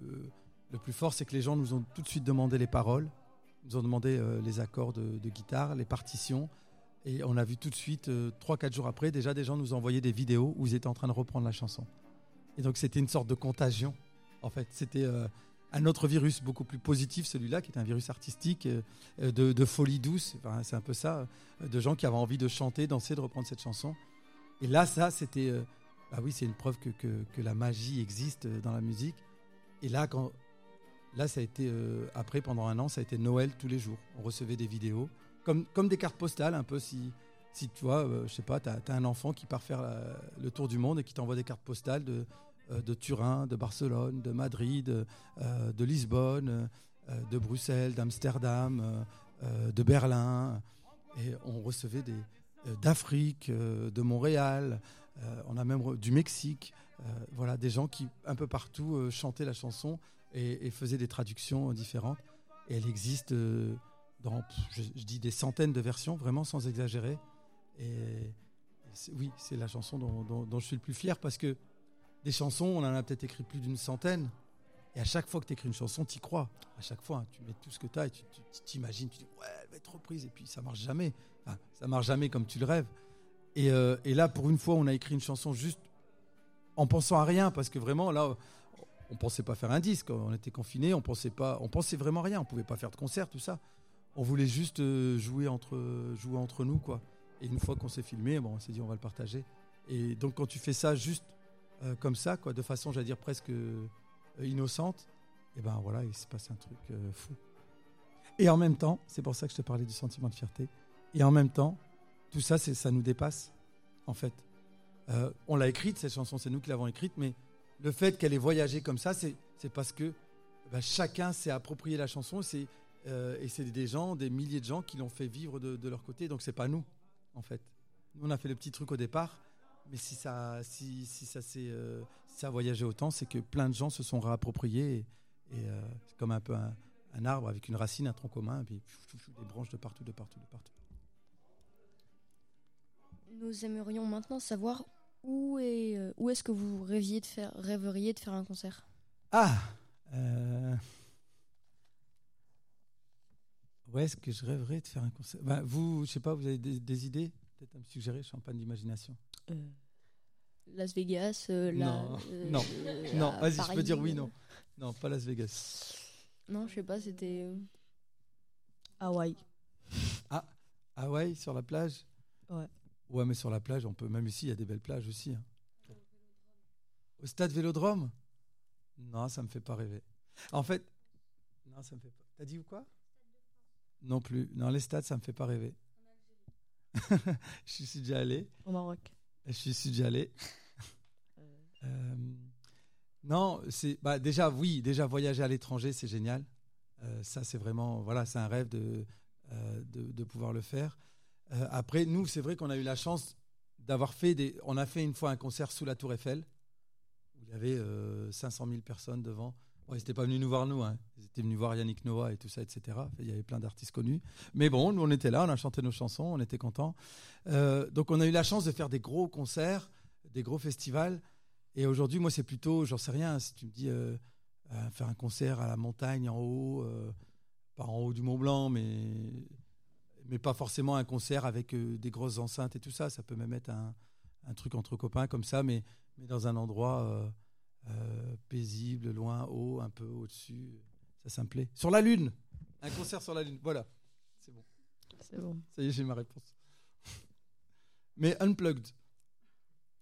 le 0.75 0.79
plus 0.81 0.93
fort, 0.93 1.15
c'est 1.15 1.25
que 1.25 1.35
les 1.35 1.41
gens 1.41 1.55
nous 1.55 1.73
ont 1.73 1.85
tout 1.95 2.03
de 2.03 2.09
suite 2.09 2.25
demandé 2.25 2.59
les 2.59 2.67
paroles, 2.67 3.09
nous 3.65 3.77
ont 3.77 3.83
demandé 3.83 4.19
euh, 4.19 4.41
les 4.43 4.59
accords 4.59 4.93
de, 4.93 5.29
guitare, 5.29 5.77
les 5.77 5.85
partitions. 5.85 6.49
Et 7.05 7.23
on 7.23 7.37
a 7.37 7.45
vu 7.45 7.57
tout 7.57 7.71
de 7.71 7.75
suite, 7.77 8.09
euh, 8.09 8.33
trois, 8.41 8.57
4 8.57 8.73
jours 8.75 8.89
après, 8.89 9.13
déjà 9.13 9.35
des 9.35 9.45
gens 9.45 9.57
nous 9.57 9.73
envoyaient 9.73 10.01
des 10.01 10.11
vidéos 10.11 10.53
où 10.57 10.67
ils 10.67 10.75
étaient 10.75 10.89
en 10.89 10.95
train 10.95 11.07
de 11.07 11.13
reprendre 11.13 11.45
la 11.45 11.53
chanson. 11.53 11.87
Et 12.59 12.63
donc 12.63 12.77
c'était 12.77 12.99
une 12.99 13.07
sorte 13.07 13.29
de 13.29 13.35
contagion. 13.35 13.95
En 14.43 14.51
fait, 14.51 14.67
c'était 14.71 15.05
euh, 15.05 15.29
un 15.73 15.87
autre 15.87 16.09
virus 16.09 16.43
beaucoup 16.43 16.65
plus 16.65 16.79
positif, 16.79 17.25
celui-là, 17.27 17.63
qui 17.63 17.71
est 17.71 17.79
un 17.79 17.85
virus 17.85 18.11
artistique, 18.11 18.69
de, 19.19 19.31
de, 19.53 19.65
folie 19.65 20.01
douce. 20.01 20.35
Enfin, 20.39 20.65
c'est 20.65 20.75
un 20.75 20.81
peu 20.81 20.93
ça, 20.93 21.29
de 21.61 21.81
gens 21.81 21.95
qui 21.95 22.05
avaient 22.07 22.17
envie 22.17 22.39
de 22.39 22.49
chanter, 22.49 22.89
danser, 22.89 23.15
de 23.15 23.21
reprendre 23.21 23.47
cette 23.47 23.61
chanson. 23.61 23.95
Et 24.61 24.67
là, 24.67 24.87
ça, 24.87 25.11
c'était 25.11 25.53
ah 26.13 26.21
oui, 26.23 26.33
c'est 26.33 26.45
une 26.45 26.55
preuve 26.55 26.79
que, 26.79 26.91
que, 26.91 27.43
la 27.43 27.55
magie 27.55 28.01
existe 28.01 28.47
dans 28.63 28.73
la 28.73 28.81
musique. 28.81 29.17
Et 29.83 29.89
là, 29.89 30.07
quand, 30.07 30.33
là 31.17 31.29
ça 31.29 31.41
a 31.41 31.43
été, 31.43 31.69
euh, 31.69 32.07
après, 32.15 32.41
pendant 32.41 32.67
un 32.67 32.79
an, 32.79 32.89
ça 32.89 33.01
a 33.01 33.03
été 33.03 33.19
Noël 33.19 33.51
tous 33.59 33.69
les 33.69 33.79
jours. 33.79 33.99
On 34.19 34.23
recevait 34.23 34.57
des 34.57 34.67
vidéos 34.67 35.09
comme, 35.43 35.65
comme 35.75 35.89
des 35.89 35.97
cartes 35.97 36.17
postales, 36.17 36.55
un 36.55 36.63
peu. 36.63 36.79
Si, 36.79 37.13
si 37.53 37.69
tu 37.69 37.85
vois, 37.85 38.05
euh, 38.05 38.27
je 38.27 38.35
sais 38.35 38.43
pas, 38.43 38.61
tu 38.61 38.69
as, 38.69 38.81
un 38.95 39.05
enfant 39.05 39.33
qui 39.33 39.47
part 39.47 39.63
faire 39.63 39.83
le 40.41 40.51
tour 40.51 40.69
du 40.69 40.79
monde 40.79 41.01
et 41.01 41.05
qui 41.05 41.15
t'envoie 41.15 41.37
des 41.37 41.45
cartes 41.45 41.63
postales 41.65 42.05
de, 42.05 42.25
euh, 42.71 42.81
de 42.81 42.95
Turin, 42.95 43.47
de 43.47 43.57
Barcelone, 43.57 44.23
de 44.23 44.31
Madrid, 44.31 45.07
euh, 45.41 45.73
de 45.73 45.85
Lisbonne, 45.85 46.71
euh, 47.11 47.21
de 47.31 47.39
Bruxelles, 47.39 47.95
d'Amsterdam, 47.95 48.81
euh, 48.81 49.05
euh, 49.43 49.73
de 49.73 49.83
Berlin. 49.83 50.63
Et 51.19 51.35
on 51.45 51.61
recevait 51.61 52.03
des 52.03 52.15
euh, 52.67 52.75
d'Afrique, 52.81 53.51
euh, 53.51 53.91
de 53.91 54.03
Montréal, 54.03 54.81
euh, 55.23 55.43
on 55.47 55.57
a 55.57 55.65
même 55.65 55.97
du 55.97 56.13
Mexique. 56.13 56.73
euh, 57.01 57.03
voilà, 57.33 57.57
des 57.57 57.71
gens 57.71 57.89
qui, 57.89 58.09
un 58.25 58.35
peu 58.35 58.47
partout, 58.47 58.97
euh, 58.97 59.11
chantaient 59.11 59.45
la 59.45 59.53
chanson 59.53 59.99
et, 60.33 60.71
faisaient 60.71 60.99
des 60.99 61.09
traductions 61.09 61.73
différentes. 61.73 62.19
Et 62.69 62.77
elle 62.77 62.89
existe 62.89 63.33
dans, 63.33 64.43
je, 64.71 64.83
dis 64.83 65.21
des 65.21 65.31
centaines 65.31 65.73
de 65.73 65.81
versions, 65.81 66.17
vraiment 66.17 66.45
sans 66.45 66.67
exagérer. 66.67 67.19
Et, 67.79 68.33
oui, 69.13 69.31
c'est 69.37 69.57
la 69.57 69.67
chanson 69.67 69.99
dont, 69.99 70.61
je 70.61 70.67
suis 70.67 70.77
le 70.77 70.83
plus 70.83 70.95
fier 70.95 71.19
parce 71.19 71.37
que 71.37 71.57
des 72.25 72.33
chansons, 72.33 72.67
on 72.67 72.79
en 72.79 72.95
a 72.95 73.03
peut-être 73.03 73.25
écrit 73.25 73.43
plus 73.43 73.61
d'une 73.61 73.77
centaine. 73.77 74.29
Et 74.97 75.01
à 75.01 75.05
chaque 75.05 75.29
fois 75.29 75.41
que 75.41 75.47
tu 75.47 75.53
écris 75.53 75.69
une 75.69 75.75
chanson, 75.75 76.05
tu 76.05 76.21
crois. 76.21 76.49
À 76.79 76.81
chaque 76.81 77.03
fois, 77.03 77.19
hein, 77.19 77.27
tu 77.33 77.43
mets 77.43 77.55
tout 77.61 77.71
ce 77.71 77.79
que 77.79 77.89
tu 77.89 77.99
as 77.99 78.07
et 78.07 78.11
tu 78.11 78.23
t'imagines, 78.65 79.09
tu 79.09 79.19
dis 79.19 79.29
ouais, 79.41 79.47
elle 79.63 79.71
va 79.71 79.77
être 79.77 79.93
reprise. 79.93 80.25
Et 80.25 80.31
puis 80.31 80.47
ça 80.47 80.63
marche 80.63 80.81
jamais. 80.81 81.13
Enfin, 81.45 81.59
ça 81.73 81.87
marche 81.87 82.07
jamais 82.07 82.29
comme 82.29 82.47
tu 82.47 82.59
le 82.59 82.67
rêves. 82.67 82.87
Et, 83.57 83.71
euh, 83.71 83.97
et 84.05 84.15
là, 84.15 84.29
pour 84.29 84.51
une 84.51 84.59
fois, 84.59 84.75
on 84.75 84.87
a 84.87 84.93
écrit 84.93 85.15
une 85.15 85.21
chanson 85.21 85.53
juste 85.53 85.79
en 86.77 86.87
pensant 86.87 87.19
à 87.19 87.25
rien 87.25 87.51
parce 87.51 87.69
que 87.69 87.79
vraiment, 87.79 88.11
là, 88.11 88.37
on 89.11 89.17
pensait 89.17 89.43
pas 89.43 89.55
faire 89.55 89.71
un 89.71 89.81
disque. 89.81 90.11
On 90.11 90.33
était 90.33 90.51
confinés, 90.51 90.95
on 90.95 91.01
pensait 91.01 91.31
pas, 91.31 91.59
on 91.61 91.69
pensait 91.69 91.97
vraiment 91.97 92.23
rien. 92.23 92.41
On 92.41 92.45
pouvait 92.45 92.65
pas 92.65 92.77
faire 92.77 92.91
de 92.91 92.97
concert, 92.97 93.29
tout 93.29 93.39
ça. 93.39 93.59
On 94.17 94.23
voulait 94.23 94.47
juste 94.47 94.81
euh, 94.81 95.19
jouer 95.19 95.49
entre, 95.49 95.79
jouer 96.17 96.39
entre 96.39 96.65
nous, 96.65 96.79
quoi. 96.79 97.01
Et 97.41 97.47
une 97.47 97.59
fois 97.59 97.77
qu'on 97.77 97.89
s'est 97.89 98.03
filmé, 98.03 98.41
bon, 98.41 98.55
on 98.55 98.61
s'est 98.61 98.73
dit 98.73 98.81
on 98.81 98.87
va 98.87 98.95
le 98.95 99.01
partager. 99.01 99.45
Et 99.89 100.15
donc 100.15 100.35
quand 100.35 100.47
tu 100.47 100.59
fais 100.59 100.73
ça 100.73 100.95
juste 100.95 101.25
euh, 101.83 101.95
comme 101.97 102.15
ça, 102.15 102.37
quoi, 102.37 102.53
de 102.53 102.63
façon, 102.63 102.93
j'allais 102.93 103.07
dire 103.07 103.19
presque 103.19 103.51
innocente, 104.41 105.09
et 105.57 105.61
ben 105.61 105.79
voilà, 105.83 106.03
il 106.05 106.15
se 106.15 106.27
passe 106.27 106.51
un 106.51 106.55
truc 106.55 106.79
fou. 107.13 107.35
Et 108.39 108.49
en 108.49 108.57
même 108.57 108.77
temps, 108.77 108.99
c'est 109.07 109.23
pour 109.23 109.35
ça 109.35 109.47
que 109.47 109.53
je 109.53 109.59
te 109.59 109.63
parlais 109.63 109.85
du 109.85 109.93
sentiment 109.93 110.29
de 110.29 110.35
fierté. 110.35 110.69
Et 111.15 111.23
en 111.23 111.31
même 111.31 111.51
temps, 111.51 111.77
tout 112.35 112.41
ça, 112.41 112.59
ça 112.59 112.91
nous 112.91 113.01
dépasse, 113.01 113.53
en 114.09 114.13
fait. 114.13 114.33
Euh, 115.09 115.31
on 115.47 115.55
l'a 115.55 115.69
écrite 115.69 115.99
cette 115.99 116.13
chanson, 116.13 116.37
c'est 116.37 116.51
nous 116.51 116.59
qui 116.59 116.69
l'avons 116.69 116.89
écrite, 116.89 117.13
mais 117.17 117.33
le 117.81 117.93
fait 117.93 118.19
qu'elle 118.19 118.35
ait 118.35 118.39
voyagé 118.39 118.81
comme 118.81 118.99
ça, 118.99 119.15
c'est 119.15 119.37
parce 119.73 119.93
que 119.93 120.13
bah, 120.73 120.81
chacun 120.81 121.33
s'est 121.33 121.53
approprié 121.53 121.97
la 121.97 122.09
chanson. 122.09 122.41
Euh, 123.07 123.39
et 123.41 123.47
c'est 123.47 123.63
des 123.63 123.87
gens, 123.87 124.17
des 124.17 124.31
milliers 124.31 124.59
de 124.59 124.65
gens 124.65 124.83
qui 124.83 124.97
l'ont 124.97 125.09
fait 125.09 125.29
vivre 125.29 125.61
de, 125.61 125.89
leur 125.89 126.03
côté. 126.03 126.27
Donc 126.27 126.43
c'est 126.43 126.53
pas 126.53 126.67
nous, 126.67 126.83
en 127.35 127.43
fait. 127.43 127.61
Nous 128.17 128.27
on 128.27 128.31
a 128.31 128.37
fait 128.37 128.49
le 128.49 128.57
petit 128.57 128.73
truc 128.73 128.91
au 128.91 128.97
départ, 128.97 129.39
mais 129.93 129.97
si 129.97 130.17
ça, 130.17 130.59
si, 130.65 131.07
euh, 131.57 132.03
a 132.43 132.51
voyagé 132.51 132.85
autant, 132.85 133.13
c'est 133.13 133.27
que 133.27 133.39
plein 133.39 133.69
de 133.69 133.75
gens 133.75 133.91
se 133.91 134.03
sont 134.03 134.19
réappropriés. 134.19 135.07
Et, 135.53 135.67
c'est 136.09 136.17
comme 136.17 136.33
un 136.33 136.41
peu 136.41 136.57
un, 136.57 136.75
un 137.13 137.25
arbre 137.27 137.49
avec 137.49 137.69
une 137.69 137.77
racine, 137.77 138.09
un 138.09 138.13
tronc 138.13 138.27
commun, 138.27 138.63
et 138.63 138.65
puis 138.65 138.81
des 139.39 139.45
branches 139.45 139.69
de 139.69 139.77
partout, 139.77 140.03
de 140.03 140.11
partout, 140.11 140.41
de 140.41 140.47
partout. 140.47 140.73
Nous 143.41 143.65
aimerions 143.65 144.07
maintenant 144.07 144.39
savoir 144.41 144.85
où 145.23 145.59
est 145.59 145.97
euh, 145.97 146.13
où 146.17 146.31
est-ce 146.31 146.43
que 146.45 146.53
vous 146.53 146.83
rêviez 146.83 147.21
de 147.21 147.27
faire 147.27 147.53
rêveriez 147.57 148.13
de 148.13 148.19
faire 148.19 148.33
un 148.35 148.45
concert? 148.45 148.87
Ah 149.33 149.57
euh... 150.13 150.77
Où 153.93 153.99
est-ce 153.99 154.17
que 154.17 154.31
je 154.33 154.45
rêverais 154.45 154.81
de 154.81 154.87
faire 154.87 155.03
un 155.03 155.11
concert? 155.11 155.41
Ben, 155.43 155.63
Vous, 155.63 156.05
je 156.05 156.13
sais 156.13 156.21
pas, 156.21 156.35
vous 156.35 156.47
avez 156.47 156.59
des, 156.59 156.81
des 156.81 157.07
idées? 157.07 157.31
Peut-être 157.59 157.75
à 157.77 157.79
me 157.79 157.85
suggérer, 157.85 158.19
je 158.23 158.27
suis 158.29 158.37
en 158.37 158.41
panne 158.41 158.59
d'imagination. 158.59 159.17
Las 160.67 160.93
Vegas, 160.95 161.47
euh, 161.51 161.71
la- 161.73 161.87
Non, 161.87 162.19
euh, 162.33 162.51
non, 162.51 162.63
euh, 162.87 163.19
non, 163.19 163.31
vas-y, 163.41 163.63
je 163.63 163.73
peux 163.75 163.83
dire 163.83 163.99
oui, 163.99 164.13
euh, 164.13 164.15
non. 164.15 164.33
Non, 164.79 164.93
pas 164.95 165.09
Las 165.09 165.25
Vegas. 165.25 165.95
Non, 166.49 166.67
je 166.67 166.75
sais 166.75 166.83
pas, 166.83 167.01
c'était. 167.01 167.43
euh, 167.45 167.57
Hawaï. 169.01 169.37
Hawaï, 170.97 171.35
sur 171.37 171.53
la 171.55 171.63
plage? 171.63 172.05
Ouais. 172.49 172.67
Ouais, 173.15 173.25
mais 173.25 173.35
sur 173.35 173.49
la 173.49 173.61
plage, 173.61 173.87
on 173.87 173.95
peut. 173.95 174.09
Même 174.09 174.27
ici, 174.27 174.47
il 174.47 174.49
y 174.49 174.53
a 174.53 174.57
des 174.57 174.65
belles 174.65 174.81
plages 174.81 175.07
aussi. 175.07 175.33
hein. 175.33 175.45
Au 177.23 177.27
stade 177.27 177.53
Vélodrome? 177.53 178.11
Non, 178.99 179.29
ça 179.29 179.41
me 179.45 179.47
fait 179.47 179.61
pas 179.61 179.77
rêver. 179.77 180.03
En 180.51 180.65
fait, 180.65 180.85
non, 181.67 181.81
ça 181.81 181.95
me 181.95 182.01
fait 182.01 182.11
pas. 182.11 182.25
T'as 182.37 182.45
dit 182.45 182.59
où 182.59 182.65
quoi? 182.65 182.85
Non 184.03 184.21
plus. 184.21 184.51
Non, 184.55 184.69
les 184.69 184.81
stades, 184.81 185.05
ça 185.05 185.17
me 185.17 185.23
fait 185.23 185.33
pas 185.33 185.47
rêver. 185.47 185.77
je 187.65 187.85
suis 187.85 188.01
déjà 188.01 188.19
allé. 188.19 188.51
Au 188.65 188.73
Maroc. 188.73 188.99
Je 189.47 189.53
suis 189.53 189.91
déjà 189.91 190.09
allé. 190.09 190.33
Euh, 191.87 192.15
non, 193.25 193.61
c'est 193.69 193.99
bah, 194.01 194.19
déjà 194.19 194.49
oui, 194.49 194.81
déjà 194.81 195.07
voyager 195.07 195.43
à 195.43 195.49
l'étranger, 195.49 195.93
c'est 195.93 196.07
génial. 196.07 196.43
Euh, 197.03 197.23
ça, 197.23 197.45
c'est 197.45 197.59
vraiment 197.59 198.01
voilà, 198.01 198.25
c'est 198.25 198.39
un 198.39 198.49
rêve 198.49 198.71
de, 198.71 199.05
euh, 199.53 199.83
de, 199.85 200.11
de 200.11 200.25
pouvoir 200.25 200.55
le 200.55 200.63
faire. 200.63 200.99
Euh, 201.53 201.67
après, 201.71 202.07
nous, 202.07 202.27
c'est 202.27 202.41
vrai 202.41 202.57
qu'on 202.57 202.71
a 202.71 202.77
eu 202.77 202.83
la 202.83 202.97
chance 202.97 203.37
d'avoir 203.79 204.15
fait 204.15 204.35
des. 204.35 204.57
On 204.65 204.77
a 204.77 204.87
fait 204.87 205.03
une 205.03 205.15
fois 205.15 205.31
un 205.31 205.37
concert 205.37 205.71
sous 205.71 205.85
la 205.85 205.95
Tour 205.95 206.13
Eiffel 206.13 206.45
où 207.37 207.43
il 207.43 207.49
y 207.49 207.53
avait 207.53 207.75
euh, 207.75 208.31
500 208.33 208.67
000 208.69 208.81
personnes 208.83 209.23
devant. 209.23 209.55
Ils 209.91 209.97
n'étaient 209.97 210.15
pas 210.15 210.25
venus 210.25 210.41
nous 210.41 210.49
voir 210.49 210.65
nous, 210.65 210.83
hein. 210.83 210.97
ils 211.19 211.27
étaient 211.27 211.43
venus 211.43 211.59
voir 211.59 211.77
Yannick 211.77 212.07
Noah 212.07 212.33
et 212.33 212.39
tout 212.39 212.49
ça, 212.49 212.63
etc. 212.63 212.97
Il 213.19 213.29
y 213.29 213.33
avait 213.33 213.43
plein 213.43 213.61
d'artistes 213.61 213.91
connus. 213.91 214.23
Mais 214.55 214.71
bon, 214.71 214.95
nous, 214.95 215.03
on 215.03 215.11
était 215.11 215.31
là, 215.31 215.45
on 215.45 215.49
a 215.51 215.57
chanté 215.57 215.83
nos 215.83 215.91
chansons, 215.91 216.25
on 216.25 216.41
était 216.41 216.57
contents. 216.57 216.95
Euh, 217.49 217.91
donc, 217.91 218.11
on 218.11 218.19
a 218.21 218.27
eu 218.27 218.31
la 218.31 218.43
chance 218.43 218.65
de 218.65 218.73
faire 218.73 218.89
des 218.89 219.01
gros 219.01 219.29
concerts, 219.29 219.91
des 220.33 220.43
gros 220.43 220.59
festivals. 220.59 221.21
Et 221.77 221.87
aujourd'hui, 221.87 222.19
moi, 222.19 222.31
c'est 222.31 222.45
plutôt, 222.45 222.85
j'en 222.85 222.99
sais 222.99 223.11
rien, 223.11 223.39
si 223.39 223.55
tu 223.55 223.67
me 223.67 223.71
dis 223.71 223.89
euh, 223.89 224.17
euh, 224.73 224.91
faire 224.91 225.09
un 225.09 225.15
concert 225.15 225.61
à 225.61 225.67
la 225.67 225.77
montagne 225.77 226.29
en 226.29 226.39
haut, 226.39 226.83
euh, 226.83 227.13
pas 227.77 227.85
en 227.85 227.99
haut 227.99 228.13
du 228.13 228.23
Mont 228.23 228.39
Blanc, 228.39 228.71
mais, 228.71 229.49
mais 230.27 230.39
pas 230.39 230.55
forcément 230.55 230.97
un 230.97 231.05
concert 231.05 231.45
avec 231.45 231.75
euh, 231.75 231.99
des 231.99 232.11
grosses 232.11 232.39
enceintes 232.39 232.77
et 232.77 232.81
tout 232.81 232.91
ça. 232.91 233.11
Ça 233.11 233.23
peut 233.23 233.37
même 233.37 233.53
être 233.53 233.71
un, 233.71 233.95
un 234.47 234.55
truc 234.55 234.75
entre 234.75 234.97
copains 234.97 235.27
comme 235.27 235.45
ça, 235.45 235.63
mais, 235.63 235.85
mais 236.19 236.27
dans 236.27 236.47
un 236.47 236.57
endroit 236.57 237.03
euh, 237.05 237.31
euh, 237.91 238.37
paisible, 238.49 239.11
loin, 239.11 239.45
haut, 239.45 239.81
un 239.81 239.91
peu 239.91 240.07
au-dessus. 240.07 240.81
Ça, 241.23 241.31
ça 241.31 241.43
me 241.43 241.49
plaît. 241.49 241.69
Sur 241.75 241.91
la 241.91 242.01
Lune 242.01 242.33
Un 242.83 242.91
concert 242.91 243.23
sur 243.23 243.35
la 243.35 243.43
Lune, 243.43 243.59
voilà. 243.63 243.87
C'est 244.39 244.53
bon. 244.53 244.65
C'est 245.21 245.41
bon. 245.41 245.61
Ça 245.75 245.83
y 245.83 245.87
est, 245.87 245.91
j'ai 245.91 246.05
ma 246.05 246.15
réponse. 246.15 246.55
Mais 248.17 248.41
unplugged. 248.43 248.87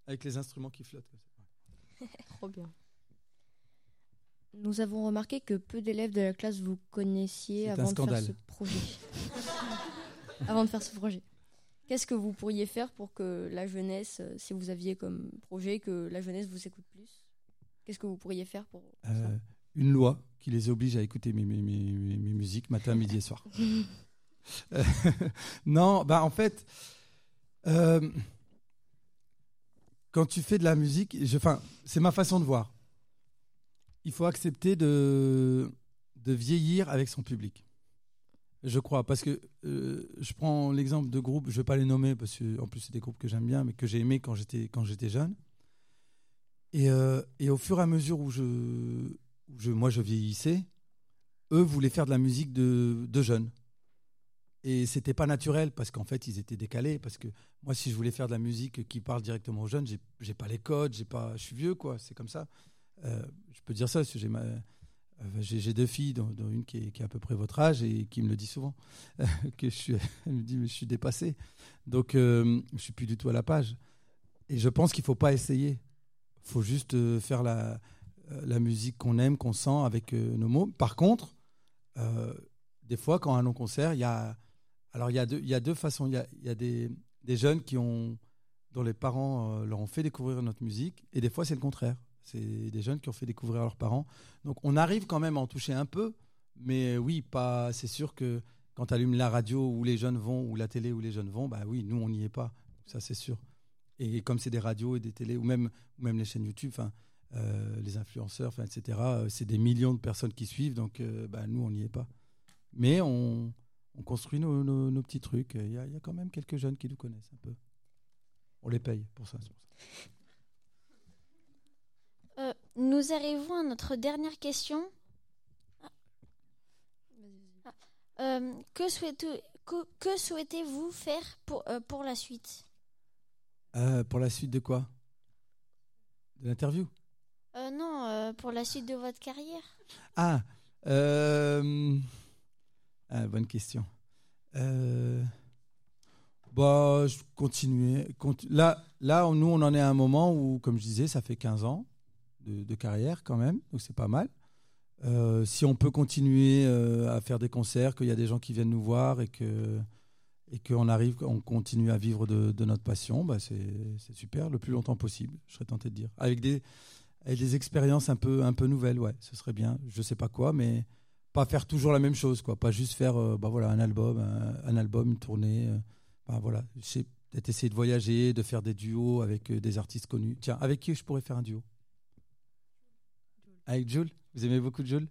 Avec 0.06 0.24
les 0.24 0.36
instruments 0.36 0.70
qui 0.70 0.82
flottent. 0.82 1.08
comme 1.08 2.08
ça. 2.08 2.24
Trop 2.36 2.48
bien. 2.48 2.72
Nous 4.54 4.80
avons 4.80 5.06
remarqué 5.06 5.40
que 5.40 5.54
peu 5.54 5.80
d'élèves 5.80 6.10
de 6.12 6.20
la 6.20 6.34
classe 6.34 6.60
vous 6.60 6.78
connaissiez 6.90 7.70
avant 7.70 7.90
de 7.90 8.02
faire 8.04 8.22
ce 8.22 8.32
projet. 8.46 8.78
avant 10.48 10.64
de 10.64 10.68
faire 10.70 10.82
ce 10.82 10.94
projet. 10.94 11.22
Qu'est-ce 11.88 12.06
que 12.06 12.14
vous 12.14 12.32
pourriez 12.32 12.66
faire 12.66 12.90
pour 12.92 13.12
que 13.12 13.48
la 13.52 13.66
jeunesse, 13.66 14.18
euh, 14.20 14.34
si 14.38 14.52
vous 14.54 14.70
aviez 14.70 14.96
comme 14.96 15.30
projet 15.42 15.78
que 15.80 16.08
la 16.10 16.20
jeunesse 16.20 16.46
vous 16.48 16.66
écoute 16.66 16.84
plus? 16.92 17.22
Qu'est-ce 17.84 17.98
que 17.98 18.06
vous 18.06 18.16
pourriez 18.16 18.44
faire 18.44 18.64
pour 18.66 18.82
ça? 19.04 19.10
Euh, 19.10 19.36
une 19.74 19.92
loi 19.92 20.18
qui 20.40 20.50
les 20.50 20.68
oblige 20.68 20.96
à 20.96 21.02
écouter 21.02 21.32
mes, 21.32 21.44
mes, 21.44 21.56
mes, 21.60 21.92
mes- 21.92 22.16
musiques 22.16 22.70
matin, 22.70 22.94
midi 22.94 23.16
et 23.18 23.20
soir. 23.20 23.44
Euh, 24.72 24.82
non, 25.66 26.04
bah 26.04 26.24
en 26.24 26.30
fait, 26.30 26.66
euh, 27.68 28.10
quand 30.10 30.26
tu 30.26 30.42
fais 30.42 30.58
de 30.58 30.64
la 30.64 30.74
musique, 30.74 31.16
enfin, 31.36 31.62
c'est 31.84 32.00
ma 32.00 32.10
façon 32.10 32.40
de 32.40 32.44
voir. 32.44 32.74
Il 34.04 34.10
faut 34.10 34.24
accepter 34.24 34.74
de, 34.74 35.70
de 36.16 36.32
vieillir 36.32 36.88
avec 36.88 37.08
son 37.08 37.22
public. 37.22 37.64
Je 38.64 38.78
crois, 38.78 39.04
parce 39.04 39.22
que 39.22 39.40
euh, 39.64 40.08
je 40.18 40.32
prends 40.34 40.70
l'exemple 40.70 41.10
de 41.10 41.18
groupes, 41.18 41.46
je 41.46 41.52
ne 41.52 41.56
vais 41.56 41.64
pas 41.64 41.76
les 41.76 41.84
nommer, 41.84 42.14
parce 42.14 42.36
que 42.36 42.60
en 42.60 42.68
plus 42.68 42.80
c'est 42.80 42.92
des 42.92 43.00
groupes 43.00 43.18
que 43.18 43.26
j'aime 43.26 43.46
bien, 43.46 43.64
mais 43.64 43.72
que 43.72 43.86
j'ai 43.86 43.98
aimés 43.98 44.20
quand 44.20 44.34
j'étais 44.34 44.68
quand 44.68 44.84
j'étais 44.84 45.08
jeune. 45.08 45.34
Et, 46.72 46.88
euh, 46.88 47.22
et 47.38 47.50
au 47.50 47.58
fur 47.58 47.80
et 47.80 47.82
à 47.82 47.86
mesure 47.86 48.20
où 48.20 48.30
je, 48.30 48.42
où 48.42 49.58
je, 49.58 49.70
moi 49.70 49.90
je 49.90 50.00
vieillissais, 50.00 50.64
eux 51.52 51.60
voulaient 51.60 51.90
faire 51.90 52.06
de 52.06 52.10
la 52.10 52.18
musique 52.18 52.52
de, 52.52 53.06
de 53.08 53.22
jeunes. 53.22 53.50
Et 54.64 54.86
c'était 54.86 55.12
pas 55.12 55.26
naturel 55.26 55.72
parce 55.72 55.90
qu'en 55.90 56.04
fait 56.04 56.28
ils 56.28 56.38
étaient 56.38 56.56
décalés. 56.56 57.00
Parce 57.00 57.18
que 57.18 57.28
moi, 57.64 57.74
si 57.74 57.90
je 57.90 57.96
voulais 57.96 58.12
faire 58.12 58.28
de 58.28 58.32
la 58.32 58.38
musique 58.38 58.86
qui 58.88 59.00
parle 59.00 59.22
directement 59.22 59.62
aux 59.62 59.66
jeunes, 59.66 59.86
j'ai 59.86 59.98
j'ai 60.20 60.34
pas 60.34 60.46
les 60.46 60.58
codes, 60.58 60.94
j'ai 60.94 61.04
pas, 61.04 61.36
je 61.36 61.42
suis 61.42 61.56
vieux 61.56 61.74
quoi. 61.74 61.98
C'est 61.98 62.14
comme 62.14 62.28
ça. 62.28 62.46
Euh, 63.04 63.22
je 63.52 63.60
peux 63.64 63.74
dire 63.74 63.88
ça 63.88 64.00
parce 64.00 64.12
que 64.12 64.18
j'ai 64.20 64.28
ma, 64.28 64.44
j'ai 65.38 65.72
deux 65.72 65.86
filles, 65.86 66.14
dont, 66.14 66.28
une 66.50 66.64
qui 66.64 66.78
est, 66.78 67.00
à 67.00 67.08
peu 67.08 67.18
près 67.18 67.34
votre 67.34 67.58
âge 67.58 67.82
et 67.82 68.06
qui 68.06 68.22
me 68.22 68.28
le 68.28 68.36
dit 68.36 68.46
souvent 68.46 68.74
que 69.56 69.68
je 69.70 69.74
suis, 69.74 69.94
elle 70.26 70.32
me 70.32 70.42
dit 70.42 70.60
je 70.62 70.72
suis 70.72 70.86
dépassé. 70.86 71.36
Donc 71.86 72.14
euh, 72.14 72.60
je 72.74 72.78
suis 72.78 72.92
plus 72.92 73.06
du 73.06 73.16
tout 73.16 73.28
à 73.28 73.32
la 73.32 73.42
page. 73.42 73.76
Et 74.52 74.58
je 74.58 74.68
pense 74.68 74.92
qu'il 74.92 75.02
faut 75.02 75.14
pas 75.14 75.32
essayer. 75.32 75.78
faut 76.42 76.60
juste 76.60 76.92
euh, 76.92 77.20
faire 77.20 77.42
la, 77.42 77.80
euh, 78.30 78.42
la 78.44 78.60
musique 78.60 78.98
qu'on 78.98 79.18
aime, 79.18 79.38
qu'on 79.38 79.54
sent 79.54 79.82
avec 79.84 80.12
euh, 80.12 80.36
nos 80.36 80.48
mots. 80.48 80.66
Par 80.66 80.94
contre, 80.94 81.34
des 82.84 82.96
fois, 82.96 83.18
quand 83.18 83.34
à 83.34 83.38
un 83.38 83.52
concert, 83.52 83.94
il 83.94 84.00
y 84.00 84.04
a 84.04 84.36
Alors, 84.92 85.10
il 85.10 85.14
y, 85.14 85.18
a 85.18 85.24
deux, 85.24 85.38
il 85.38 85.48
y 85.48 85.54
a 85.54 85.60
deux 85.60 85.74
façons. 85.74 86.06
Il 86.06 86.12
y 86.12 86.16
a, 86.16 86.26
il 86.42 86.54
des, 86.54 86.90
des 87.24 87.36
jeunes 87.36 87.62
qui 87.62 87.78
ont, 87.78 88.18
dont 88.72 88.82
les 88.82 88.92
parents 88.92 89.60
leur 89.60 89.80
ont 89.80 89.86
fait 89.86 90.02
découvrir 90.02 90.42
notre 90.42 90.62
musique, 90.62 91.04
et 91.12 91.20
des 91.20 91.30
fois, 91.30 91.44
c'est 91.44 91.54
le 91.54 91.60
contraire. 91.60 91.96
C'est 92.24 92.70
des 92.70 92.82
jeunes 92.82 93.00
qui 93.00 93.08
ont 93.08 93.12
fait 93.12 93.26
découvrir 93.26 93.62
à 93.62 93.64
leurs 93.64 93.76
parents. 93.76 94.06
Donc, 94.44 94.58
on 94.62 94.76
arrive 94.76 95.06
quand 95.06 95.20
même 95.20 95.36
à 95.36 95.40
en 95.40 95.46
toucher 95.46 95.72
un 95.72 95.86
peu, 95.86 96.14
mais 96.56 96.96
oui, 96.98 97.22
pas. 97.22 97.72
C'est 97.72 97.86
sûr 97.86 98.14
que 98.14 98.40
quand 98.74 98.86
tu 98.86 98.94
allumes 98.94 99.14
la 99.14 99.28
radio 99.28 99.68
où 99.68 99.84
les 99.84 99.98
jeunes 99.98 100.18
vont, 100.18 100.42
ou 100.42 100.56
la 100.56 100.68
télé 100.68 100.92
où 100.92 101.00
les 101.00 101.12
jeunes 101.12 101.30
vont, 101.30 101.48
bah 101.48 101.62
oui, 101.66 101.84
nous, 101.84 101.96
on 101.96 102.08
n'y 102.08 102.24
est 102.24 102.28
pas. 102.28 102.54
Ça, 102.86 103.00
c'est 103.00 103.14
sûr. 103.14 103.38
Et 103.98 104.22
comme 104.22 104.38
c'est 104.38 104.50
des 104.50 104.58
radios 104.58 104.96
et 104.96 105.00
des 105.00 105.12
télés, 105.12 105.36
ou 105.36 105.44
même, 105.44 105.70
même 105.98 106.18
les 106.18 106.24
chaînes 106.24 106.44
YouTube, 106.44 106.72
euh, 107.34 107.80
les 107.80 107.96
influenceurs, 107.96 108.58
etc., 108.60 108.98
euh, 109.00 109.28
c'est 109.28 109.44
des 109.44 109.58
millions 109.58 109.94
de 109.94 110.00
personnes 110.00 110.32
qui 110.32 110.46
suivent, 110.46 110.74
donc 110.74 111.00
euh, 111.00 111.28
bah, 111.28 111.46
nous, 111.46 111.62
on 111.62 111.70
n'y 111.70 111.82
est 111.82 111.88
pas. 111.88 112.06
Mais 112.72 113.00
on, 113.00 113.52
on 113.94 114.02
construit 114.02 114.38
nos, 114.40 114.64
nos- 114.64 115.02
petits 115.02 115.20
trucs. 115.20 115.54
Il 115.54 115.72
y, 115.72 115.78
a, 115.78 115.86
quand 116.00 116.12
même 116.12 116.30
quelques 116.30 116.56
jeunes 116.56 116.76
qui 116.76 116.88
nous 116.88 116.96
connaissent 116.96 117.30
un 117.32 117.38
peu. 117.40 117.54
On 118.62 118.68
les 118.68 118.78
paye 118.78 119.06
pour 119.14 119.28
ça. 119.28 119.38
Nous 122.76 123.12
arrivons 123.12 123.54
à 123.60 123.62
notre 123.62 123.96
dernière 123.96 124.38
question. 124.38 124.82
Ah. 125.82 125.88
Euh, 128.20 128.52
que 128.74 128.88
souhaitez- 128.88 129.42
que- 129.66 129.86
que 129.98 130.18
souhaitez-vous 130.18 130.90
faire 130.90 131.38
pour, 131.44 131.62
euh, 131.68 131.80
pour 131.80 132.02
la 132.02 132.14
suite? 132.14 132.64
Euh, 133.76 134.04
pour 134.04 134.18
la 134.20 134.30
suite 134.30 134.50
de 134.50 134.58
quoi? 134.58 134.86
De 136.36 136.48
l'interview? 136.48 136.86
Euh, 137.56 137.70
Non, 137.70 138.04
euh, 138.06 138.32
pour 138.32 138.52
la 138.52 138.64
suite 138.64 138.86
de 138.86 138.94
votre 138.94 139.18
carrière. 139.18 139.62
Ah, 140.16 140.40
euh, 140.86 141.98
ah, 143.10 143.26
bonne 143.26 143.46
question. 143.46 143.84
Euh, 144.54 145.22
bah, 146.52 147.06
je 147.06 147.18
continuais. 147.36 148.14
conti- 148.18 148.48
là, 148.48 148.82
là, 149.00 149.30
nous, 149.30 149.46
on 149.46 149.60
en 149.62 149.74
est 149.74 149.80
à 149.80 149.88
un 149.88 149.94
moment 149.94 150.32
où, 150.34 150.58
comme 150.60 150.78
je 150.78 150.82
disais, 150.84 151.08
ça 151.08 151.20
fait 151.20 151.36
15 151.36 151.64
ans 151.64 151.84
de, 152.46 152.74
carrière 152.74 153.22
quand 153.22 153.36
même, 153.36 153.60
donc 153.70 153.80
c'est 153.80 153.94
pas 153.94 154.08
mal. 154.08 154.28
Euh, 155.04 155.44
si 155.44 155.64
on 155.64 155.74
peut 155.74 155.90
continuer 155.90 156.64
euh, 156.64 157.14
à 157.14 157.20
faire 157.20 157.38
des 157.38 157.48
concerts, 157.48 157.94
qu'il 157.94 158.06
y 158.06 158.10
a 158.10 158.16
des 158.16 158.26
gens 158.26 158.38
qui 158.38 158.52
viennent 158.52 158.70
nous 158.70 158.82
voir 158.82 159.20
et 159.20 159.28
que 159.28 159.80
et 160.54 160.58
qu'on 160.58 160.86
arrive, 160.88 161.16
on 161.22 161.40
continue 161.40 161.90
à 161.90 161.96
vivre 161.96 162.26
de, 162.26 162.52
de 162.52 162.64
notre 162.66 162.82
passion, 162.82 163.24
bah 163.24 163.38
c'est 163.38 164.12
super, 164.12 164.50
le 164.50 164.58
plus 164.58 164.72
longtemps 164.72 164.96
possible, 164.96 165.38
je 165.46 165.54
serais 165.54 165.64
tenté 165.64 165.88
de 165.88 165.94
dire. 165.94 166.10
Avec 166.18 166.40
des, 166.40 166.62
avec 167.24 167.38
des 167.38 167.56
expériences 167.56 168.10
un 168.10 168.16
peu, 168.16 168.44
un 168.44 168.52
peu 168.52 168.66
nouvelles, 168.66 168.98
ouais, 169.00 169.14
ce 169.18 169.34
serait 169.34 169.54
bien. 169.54 169.78
Je 169.88 170.02
sais 170.02 170.14
pas 170.14 170.28
quoi, 170.28 170.52
mais 170.52 170.84
pas 171.32 171.46
faire 171.46 171.64
toujours 171.64 171.90
la 171.90 171.98
même 171.98 172.14
chose, 172.14 172.42
quoi. 172.42 172.54
Pas 172.54 172.70
juste 172.70 172.92
faire, 172.92 173.16
euh, 173.16 173.38
bah 173.38 173.48
voilà, 173.48 173.70
un 173.70 173.80
album, 173.80 174.18
un, 174.18 174.76
album, 174.76 175.12
une 175.12 175.18
tournée. 175.18 175.70
bah 176.28 176.38
voilà, 176.42 176.62
peut-être 177.32 177.48
essayer 177.48 177.70
de 177.70 177.74
voyager, 177.74 178.34
de 178.34 178.42
faire 178.42 178.60
des 178.60 178.74
duos 178.74 179.22
avec 179.22 179.50
des 179.50 179.78
artistes 179.78 180.06
connus. 180.06 180.36
Tiens, 180.38 180.58
avec 180.60 180.80
qui 180.80 180.94
je 180.94 181.02
pourrais 181.02 181.22
faire 181.22 181.38
un 181.38 181.42
duo? 181.42 181.62
Avec 183.66 183.88
Jules 183.88 184.10
Vous 184.34 184.44
aimez 184.44 184.60
beaucoup 184.60 184.84
Jules 184.84 185.08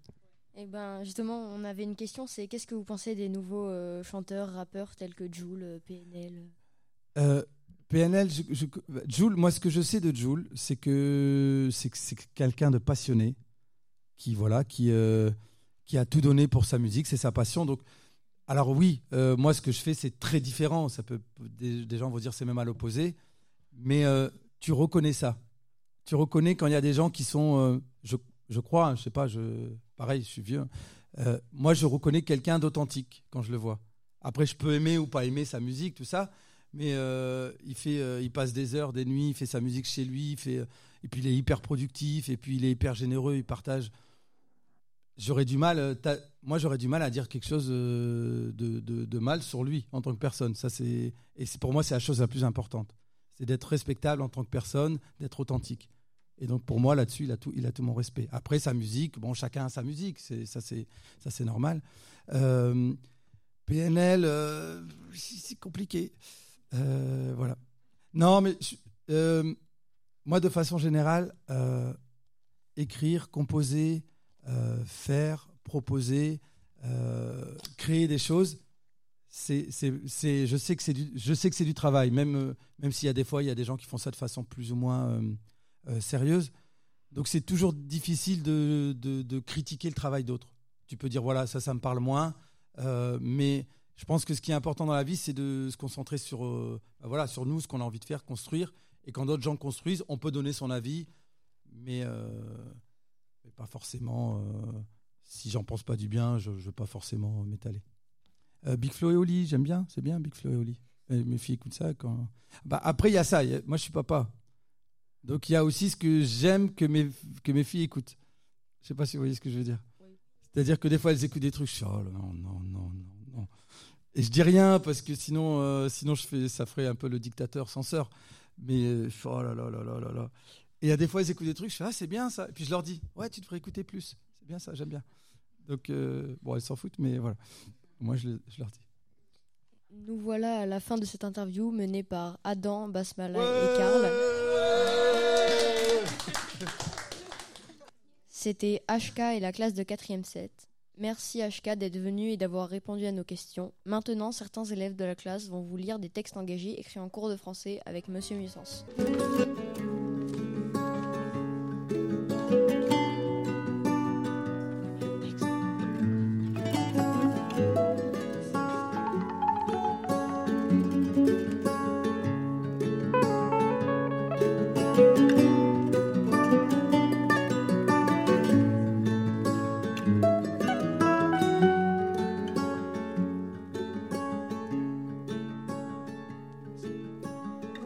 Eh 0.55 0.65
ben, 0.65 1.03
justement, 1.03 1.37
on 1.53 1.63
avait 1.63 1.83
une 1.83 1.95
question, 1.95 2.27
c'est 2.27 2.47
qu'est-ce 2.47 2.67
que 2.67 2.75
vous 2.75 2.83
pensez 2.83 3.15
des 3.15 3.29
nouveaux 3.29 3.67
euh, 3.67 4.03
chanteurs, 4.03 4.51
rappeurs 4.51 4.95
tels 4.95 5.15
que 5.15 5.31
Joule, 5.31 5.63
euh, 5.63 5.79
PNL 5.85 6.49
Euh, 7.17 7.43
PNL, 7.87 8.29
je, 8.29 8.65
moi, 9.25 9.51
ce 9.51 9.59
que 9.59 9.69
je 9.69 9.81
sais 9.81 9.99
de 9.99 10.15
Jules, 10.15 10.47
c'est 10.55 10.77
que 10.77 11.67
c'est 11.73 11.89
que 11.89 11.97
c'est 11.97 12.15
quelqu'un 12.33 12.71
de 12.71 12.77
passionné, 12.77 13.35
qui 14.17 14.33
voilà, 14.33 14.63
qui 14.63 14.91
euh, 14.91 15.29
qui 15.85 15.97
a 15.97 16.05
tout 16.05 16.21
donné 16.21 16.47
pour 16.47 16.63
sa 16.63 16.77
musique, 16.79 17.05
c'est 17.07 17.17
sa 17.17 17.33
passion. 17.33 17.65
Donc, 17.65 17.81
alors 18.47 18.69
oui, 18.69 19.01
moi, 19.11 19.53
ce 19.53 19.61
que 19.61 19.73
je 19.73 19.81
fais, 19.81 19.93
c'est 19.93 20.19
très 20.19 20.39
différent. 20.39 20.87
Ça 20.87 21.03
peut 21.03 21.19
des, 21.39 21.85
des 21.85 21.97
gens 21.97 22.09
vont 22.09 22.19
dire 22.19 22.33
c'est 22.33 22.45
même 22.45 22.59
à 22.59 22.63
l'opposé, 22.63 23.13
mais 23.73 24.05
tu 24.61 24.71
reconnais 24.71 25.11
ça. 25.13 25.37
Tu 26.05 26.15
reconnais 26.15 26.55
quand 26.55 26.67
il 26.67 26.73
y 26.73 26.75
a 26.75 26.81
des 26.81 26.93
gens 26.93 27.09
qui 27.09 27.25
sont, 27.25 27.81
je, 28.03 28.15
je 28.51 28.59
crois, 28.59 28.87
hein, 28.89 28.95
je 28.95 29.01
sais 29.03 29.09
pas, 29.09 29.27
je, 29.27 29.39
pareil, 29.95 30.21
je 30.21 30.27
suis 30.27 30.41
vieux. 30.43 30.65
euh, 31.19 31.39
moi, 31.51 31.73
je 31.73 31.85
reconnais 31.85 32.21
quelqu'un 32.21 32.59
d'authentique 32.59 33.23
quand 33.31 33.41
je 33.41 33.51
le 33.51 33.57
vois. 33.57 33.79
Après, 34.21 34.45
je 34.45 34.55
peux 34.55 34.73
aimer 34.73 34.97
ou 34.99 35.07
pas 35.07 35.25
aimer 35.25 35.45
sa 35.45 35.59
musique, 35.59 35.95
tout 35.95 36.05
ça, 36.05 36.29
mais 36.73 36.93
euh, 36.93 37.51
il 37.65 37.75
fait, 37.75 37.99
euh, 37.99 38.21
il 38.21 38.31
passe 38.31 38.53
des 38.53 38.75
heures, 38.75 38.93
des 38.93 39.05
nuits, 39.05 39.29
il 39.29 39.33
fait 39.33 39.47
sa 39.47 39.59
musique 39.61 39.85
chez 39.87 40.05
lui, 40.05 40.33
il 40.33 40.37
fait, 40.37 40.57
et 41.03 41.07
puis 41.09 41.21
il 41.21 41.27
est 41.27 41.35
hyper 41.35 41.61
productif, 41.61 42.29
et 42.29 42.37
puis 42.37 42.57
il 42.57 42.65
est 42.65 42.71
hyper 42.71 42.93
généreux, 42.93 43.35
il 43.35 43.43
partage. 43.43 43.91
J'aurais 45.17 45.45
du 45.45 45.57
mal, 45.57 45.97
moi 46.41 46.57
j'aurais 46.57 46.77
du 46.77 46.87
mal 46.87 47.01
à 47.03 47.09
dire 47.09 47.27
quelque 47.27 47.45
chose 47.45 47.67
de, 47.67 48.51
de- 48.55 49.05
de 49.05 49.19
mal 49.19 49.43
sur 49.43 49.63
lui 49.63 49.85
en 49.91 50.01
tant 50.01 50.13
que 50.13 50.19
personne. 50.19 50.55
Ça 50.55 50.69
c'est, 50.69 51.13
et 51.35 51.45
pour 51.59 51.73
moi 51.73 51.83
c'est 51.83 51.93
la 51.93 51.99
chose 51.99 52.21
la 52.21 52.27
plus 52.27 52.43
importante, 52.43 52.95
c'est 53.35 53.45
d'être 53.45 53.65
respectable 53.65 54.21
en 54.21 54.29
tant 54.29 54.43
que 54.43 54.49
personne, 54.49 54.99
d'être 55.19 55.39
authentique. 55.39 55.89
Et 56.41 56.47
donc 56.47 56.63
pour 56.63 56.79
moi 56.79 56.95
là-dessus 56.95 57.23
il 57.25 57.31
a 57.31 57.37
tout, 57.37 57.53
il 57.55 57.65
a 57.65 57.71
tout 57.71 57.83
mon 57.83 57.93
respect. 57.93 58.27
Après 58.31 58.59
sa 58.59 58.73
musique, 58.73 59.19
bon 59.19 59.33
chacun 59.33 59.65
a 59.65 59.69
sa 59.69 59.83
musique, 59.83 60.19
ça 60.19 60.59
c'est 60.59 60.87
ça 61.19 61.29
c'est 61.29 61.45
normal. 61.45 61.81
Euh, 62.33 62.93
PNL, 63.65 64.25
euh, 64.25 64.83
c'est 65.13 65.57
compliqué. 65.59 66.11
Euh, 66.73 67.33
voilà. 67.37 67.57
Non, 68.13 68.41
mais 68.41 68.57
moi, 70.25 70.39
de 70.39 70.49
façon 70.49 70.77
générale, 70.77 71.33
écrire, 72.75 73.29
composer, 73.29 74.03
faire, 74.85 75.47
proposer, 75.63 76.41
créer 77.77 78.07
des 78.07 78.17
choses, 78.17 78.59
c'est, 79.29 79.67
c'est, 79.71 79.93
c'est- 80.07 80.45
je 80.47 80.57
sais 80.57 80.75
que 80.75 80.83
c'est 80.83 80.93
du, 80.93 81.09
je 81.15 81.33
sais 81.33 81.49
que 81.49 81.55
c'est 81.55 81.63
du 81.65 81.73
travail, 81.73 82.11
même, 82.11 82.53
même 82.79 82.91
s'il 82.91 83.07
y 83.07 83.09
a 83.09 83.13
des 83.13 83.23
fois, 83.23 83.41
il 83.43 83.45
y 83.45 83.49
a 83.51 83.55
des 83.55 83.63
gens 83.63 83.77
qui 83.77 83.85
font 83.85 83.97
ça 83.97 84.11
de 84.11 84.15
façon 84.17 84.43
plus 84.43 84.71
ou 84.73 84.75
moins 84.75 85.21
euh, 85.87 85.99
sérieuse. 85.99 86.51
Donc, 87.11 87.27
c'est 87.27 87.41
toujours 87.41 87.73
difficile 87.73 88.43
de, 88.43 88.93
de, 88.93 89.39
critiquer 89.39 89.89
le 89.89 89.95
travail 89.95 90.23
d'autres. 90.23 90.53
Tu 90.87 90.95
peux 90.95 91.09
dire, 91.09 91.23
voilà, 91.23 91.47
ça, 91.47 91.59
ça 91.59 91.73
me 91.73 91.79
parle 91.79 91.99
moins, 91.99 92.35
euh, 92.79 93.17
mais 93.21 93.67
je 93.95 94.05
pense 94.05 94.25
que 94.25 94.33
ce 94.33 94.41
qui 94.41 94.51
est 94.51 94.53
important 94.53 94.85
dans 94.85 94.93
la 94.93 95.03
vie, 95.03 95.17
c'est 95.17 95.33
de 95.33 95.67
se 95.69 95.75
concentrer 95.75 96.17
sur, 96.17 96.45
euh, 96.45 96.79
bah 96.99 97.07
voilà, 97.07 97.27
sur 97.27 97.45
nous, 97.45 97.59
ce 97.59 97.67
qu'on 97.67 97.81
a 97.81 97.83
envie 97.83 97.99
de 97.99 98.05
faire, 98.05 98.23
construire. 98.23 98.73
Et 99.05 99.11
quand 99.11 99.25
d'autres 99.25 99.43
gens 99.43 99.57
construisent, 99.57 100.03
on 100.07 100.17
peut 100.17 100.31
donner 100.31 100.53
son 100.53 100.69
avis, 100.69 101.07
mais, 101.73 102.05
pas 103.55 103.65
forcément. 103.65 104.41
si 105.23 105.49
j'en 105.49 105.63
pense 105.63 105.83
pas 105.83 105.97
du 105.97 106.07
bien, 106.07 106.37
je 106.37 106.51
ne 106.51 106.55
veux 106.55 106.71
pas 106.71 106.85
forcément 106.85 107.43
m'étaler. 107.43 107.81
Big 108.77 108.91
Flo 108.91 109.11
et 109.11 109.15
Oli, 109.15 109.47
j'aime 109.47 109.63
bien, 109.63 109.85
c'est 109.89 110.01
bien 110.01 110.19
Big 110.19 110.35
Flo 110.35 110.51
et 110.51 110.55
Oli. 110.55 110.79
Mes 111.09 111.37
filles 111.37 111.55
écoutent 111.55 111.73
ça 111.73 111.93
quand. 111.93 112.27
Bah, 112.63 112.79
après, 112.83 113.09
il 113.09 113.13
y 113.13 113.17
a 113.17 113.23
ça. 113.23 113.41
moi, 113.65 113.77
je 113.77 113.83
suis 113.83 113.91
papa. 113.91 114.31
Donc, 115.23 115.49
il 115.49 115.53
y 115.53 115.55
a 115.55 115.63
aussi 115.63 115.89
ce 115.89 115.95
que 115.95 116.21
j'aime 116.21 116.73
que 116.73 116.85
mes, 116.85 117.09
que 117.43 117.51
mes 117.51 117.63
filles 117.63 117.83
écoutent. 117.83 118.17
Je 118.81 118.87
sais 118.87 118.95
pas 118.95 119.05
si 119.05 119.17
vous 119.17 119.21
voyez 119.21 119.35
ce 119.35 119.41
que 119.41 119.49
je 119.51 119.57
veux 119.57 119.63
dire. 119.63 119.79
C'est-à-dire 120.53 120.79
que 120.79 120.87
des 120.87 120.97
fois, 120.97 121.11
elles 121.11 121.23
écoutent 121.23 121.41
des 121.41 121.51
trucs. 121.51 121.67
Je 121.69 121.75
suis, 121.75 121.85
oh 121.85 121.97
là, 122.03 122.09
non, 122.11 122.33
non, 122.33 122.59
non, 122.61 122.89
non, 122.89 123.03
non. 123.35 123.47
Et 124.15 124.23
je 124.23 124.29
dis 124.29 124.41
rien 124.41 124.79
parce 124.79 125.01
que 125.01 125.15
sinon, 125.15 125.61
euh, 125.61 125.87
sinon 125.87 126.15
je 126.15 126.27
fais, 126.27 126.49
ça 126.49 126.65
ferait 126.65 126.87
un 126.87 126.95
peu 126.95 127.07
le 127.07 127.19
dictateur 127.19 127.69
censeur. 127.69 128.09
Mais 128.57 128.83
euh, 128.83 129.05
je 129.05 129.09
suis, 129.15 129.27
oh 129.27 129.41
là 129.41 129.53
là 129.55 129.69
là 129.69 129.83
là 129.83 129.99
là 129.99 130.11
là. 130.11 130.29
Et 130.81 130.87
il 130.87 130.89
y 130.89 130.91
a 130.91 130.97
des 130.97 131.07
fois, 131.07 131.21
ils 131.21 131.29
écoutent 131.31 131.47
des 131.47 131.53
trucs. 131.53 131.69
Je 131.69 131.75
fais, 131.77 131.83
ah, 131.85 131.91
c'est 131.93 132.07
bien 132.07 132.29
ça. 132.29 132.49
Et 132.49 132.51
puis 132.51 132.65
je 132.65 132.71
leur 132.71 132.83
dis, 132.83 132.99
ouais, 133.15 133.29
tu 133.29 133.39
devrais 133.39 133.57
écouter 133.57 133.83
plus. 133.83 134.17
C'est 134.39 134.47
bien 134.47 134.59
ça, 134.59 134.73
j'aime 134.73 134.89
bien. 134.89 135.03
Donc, 135.67 135.89
euh, 135.89 136.35
bon, 136.41 136.55
elles 136.55 136.61
s'en 136.61 136.75
foutent, 136.75 136.97
mais 136.99 137.19
voilà. 137.19 137.37
Moi, 138.01 138.17
je, 138.17 138.29
le- 138.29 138.41
je 138.49 138.59
leur 138.59 138.69
dis. 138.71 138.79
Nous 140.07 140.17
voilà 140.19 140.61
à 140.61 140.65
la 140.65 140.79
fin 140.79 140.97
de 140.97 141.05
cette 141.05 141.23
interview 141.23 141.69
menée 141.71 142.03
par 142.03 142.39
Adam, 142.43 142.89
Basmala 142.89 143.39
et 143.39 143.77
Karl. 143.77 145.00
C'était 148.43 148.81
HK 148.89 149.19
et 149.35 149.39
la 149.39 149.51
classe 149.51 149.75
de 149.75 149.83
4e 149.83 150.23
7. 150.23 150.49
Merci 150.97 151.43
HK 151.47 151.75
d'être 151.75 151.99
venu 151.99 152.31
et 152.31 152.37
d'avoir 152.37 152.69
répondu 152.69 153.05
à 153.05 153.11
nos 153.11 153.23
questions. 153.23 153.71
Maintenant, 153.85 154.31
certains 154.31 154.63
élèves 154.63 154.95
de 154.95 155.05
la 155.05 155.13
classe 155.13 155.47
vont 155.47 155.61
vous 155.61 155.77
lire 155.77 155.99
des 155.99 156.09
textes 156.09 156.35
engagés 156.37 156.79
écrits 156.79 156.99
en 156.99 157.07
cours 157.07 157.29
de 157.29 157.35
français 157.35 157.81
avec 157.85 158.07
Monsieur 158.07 158.37
Mussens. 158.37 158.83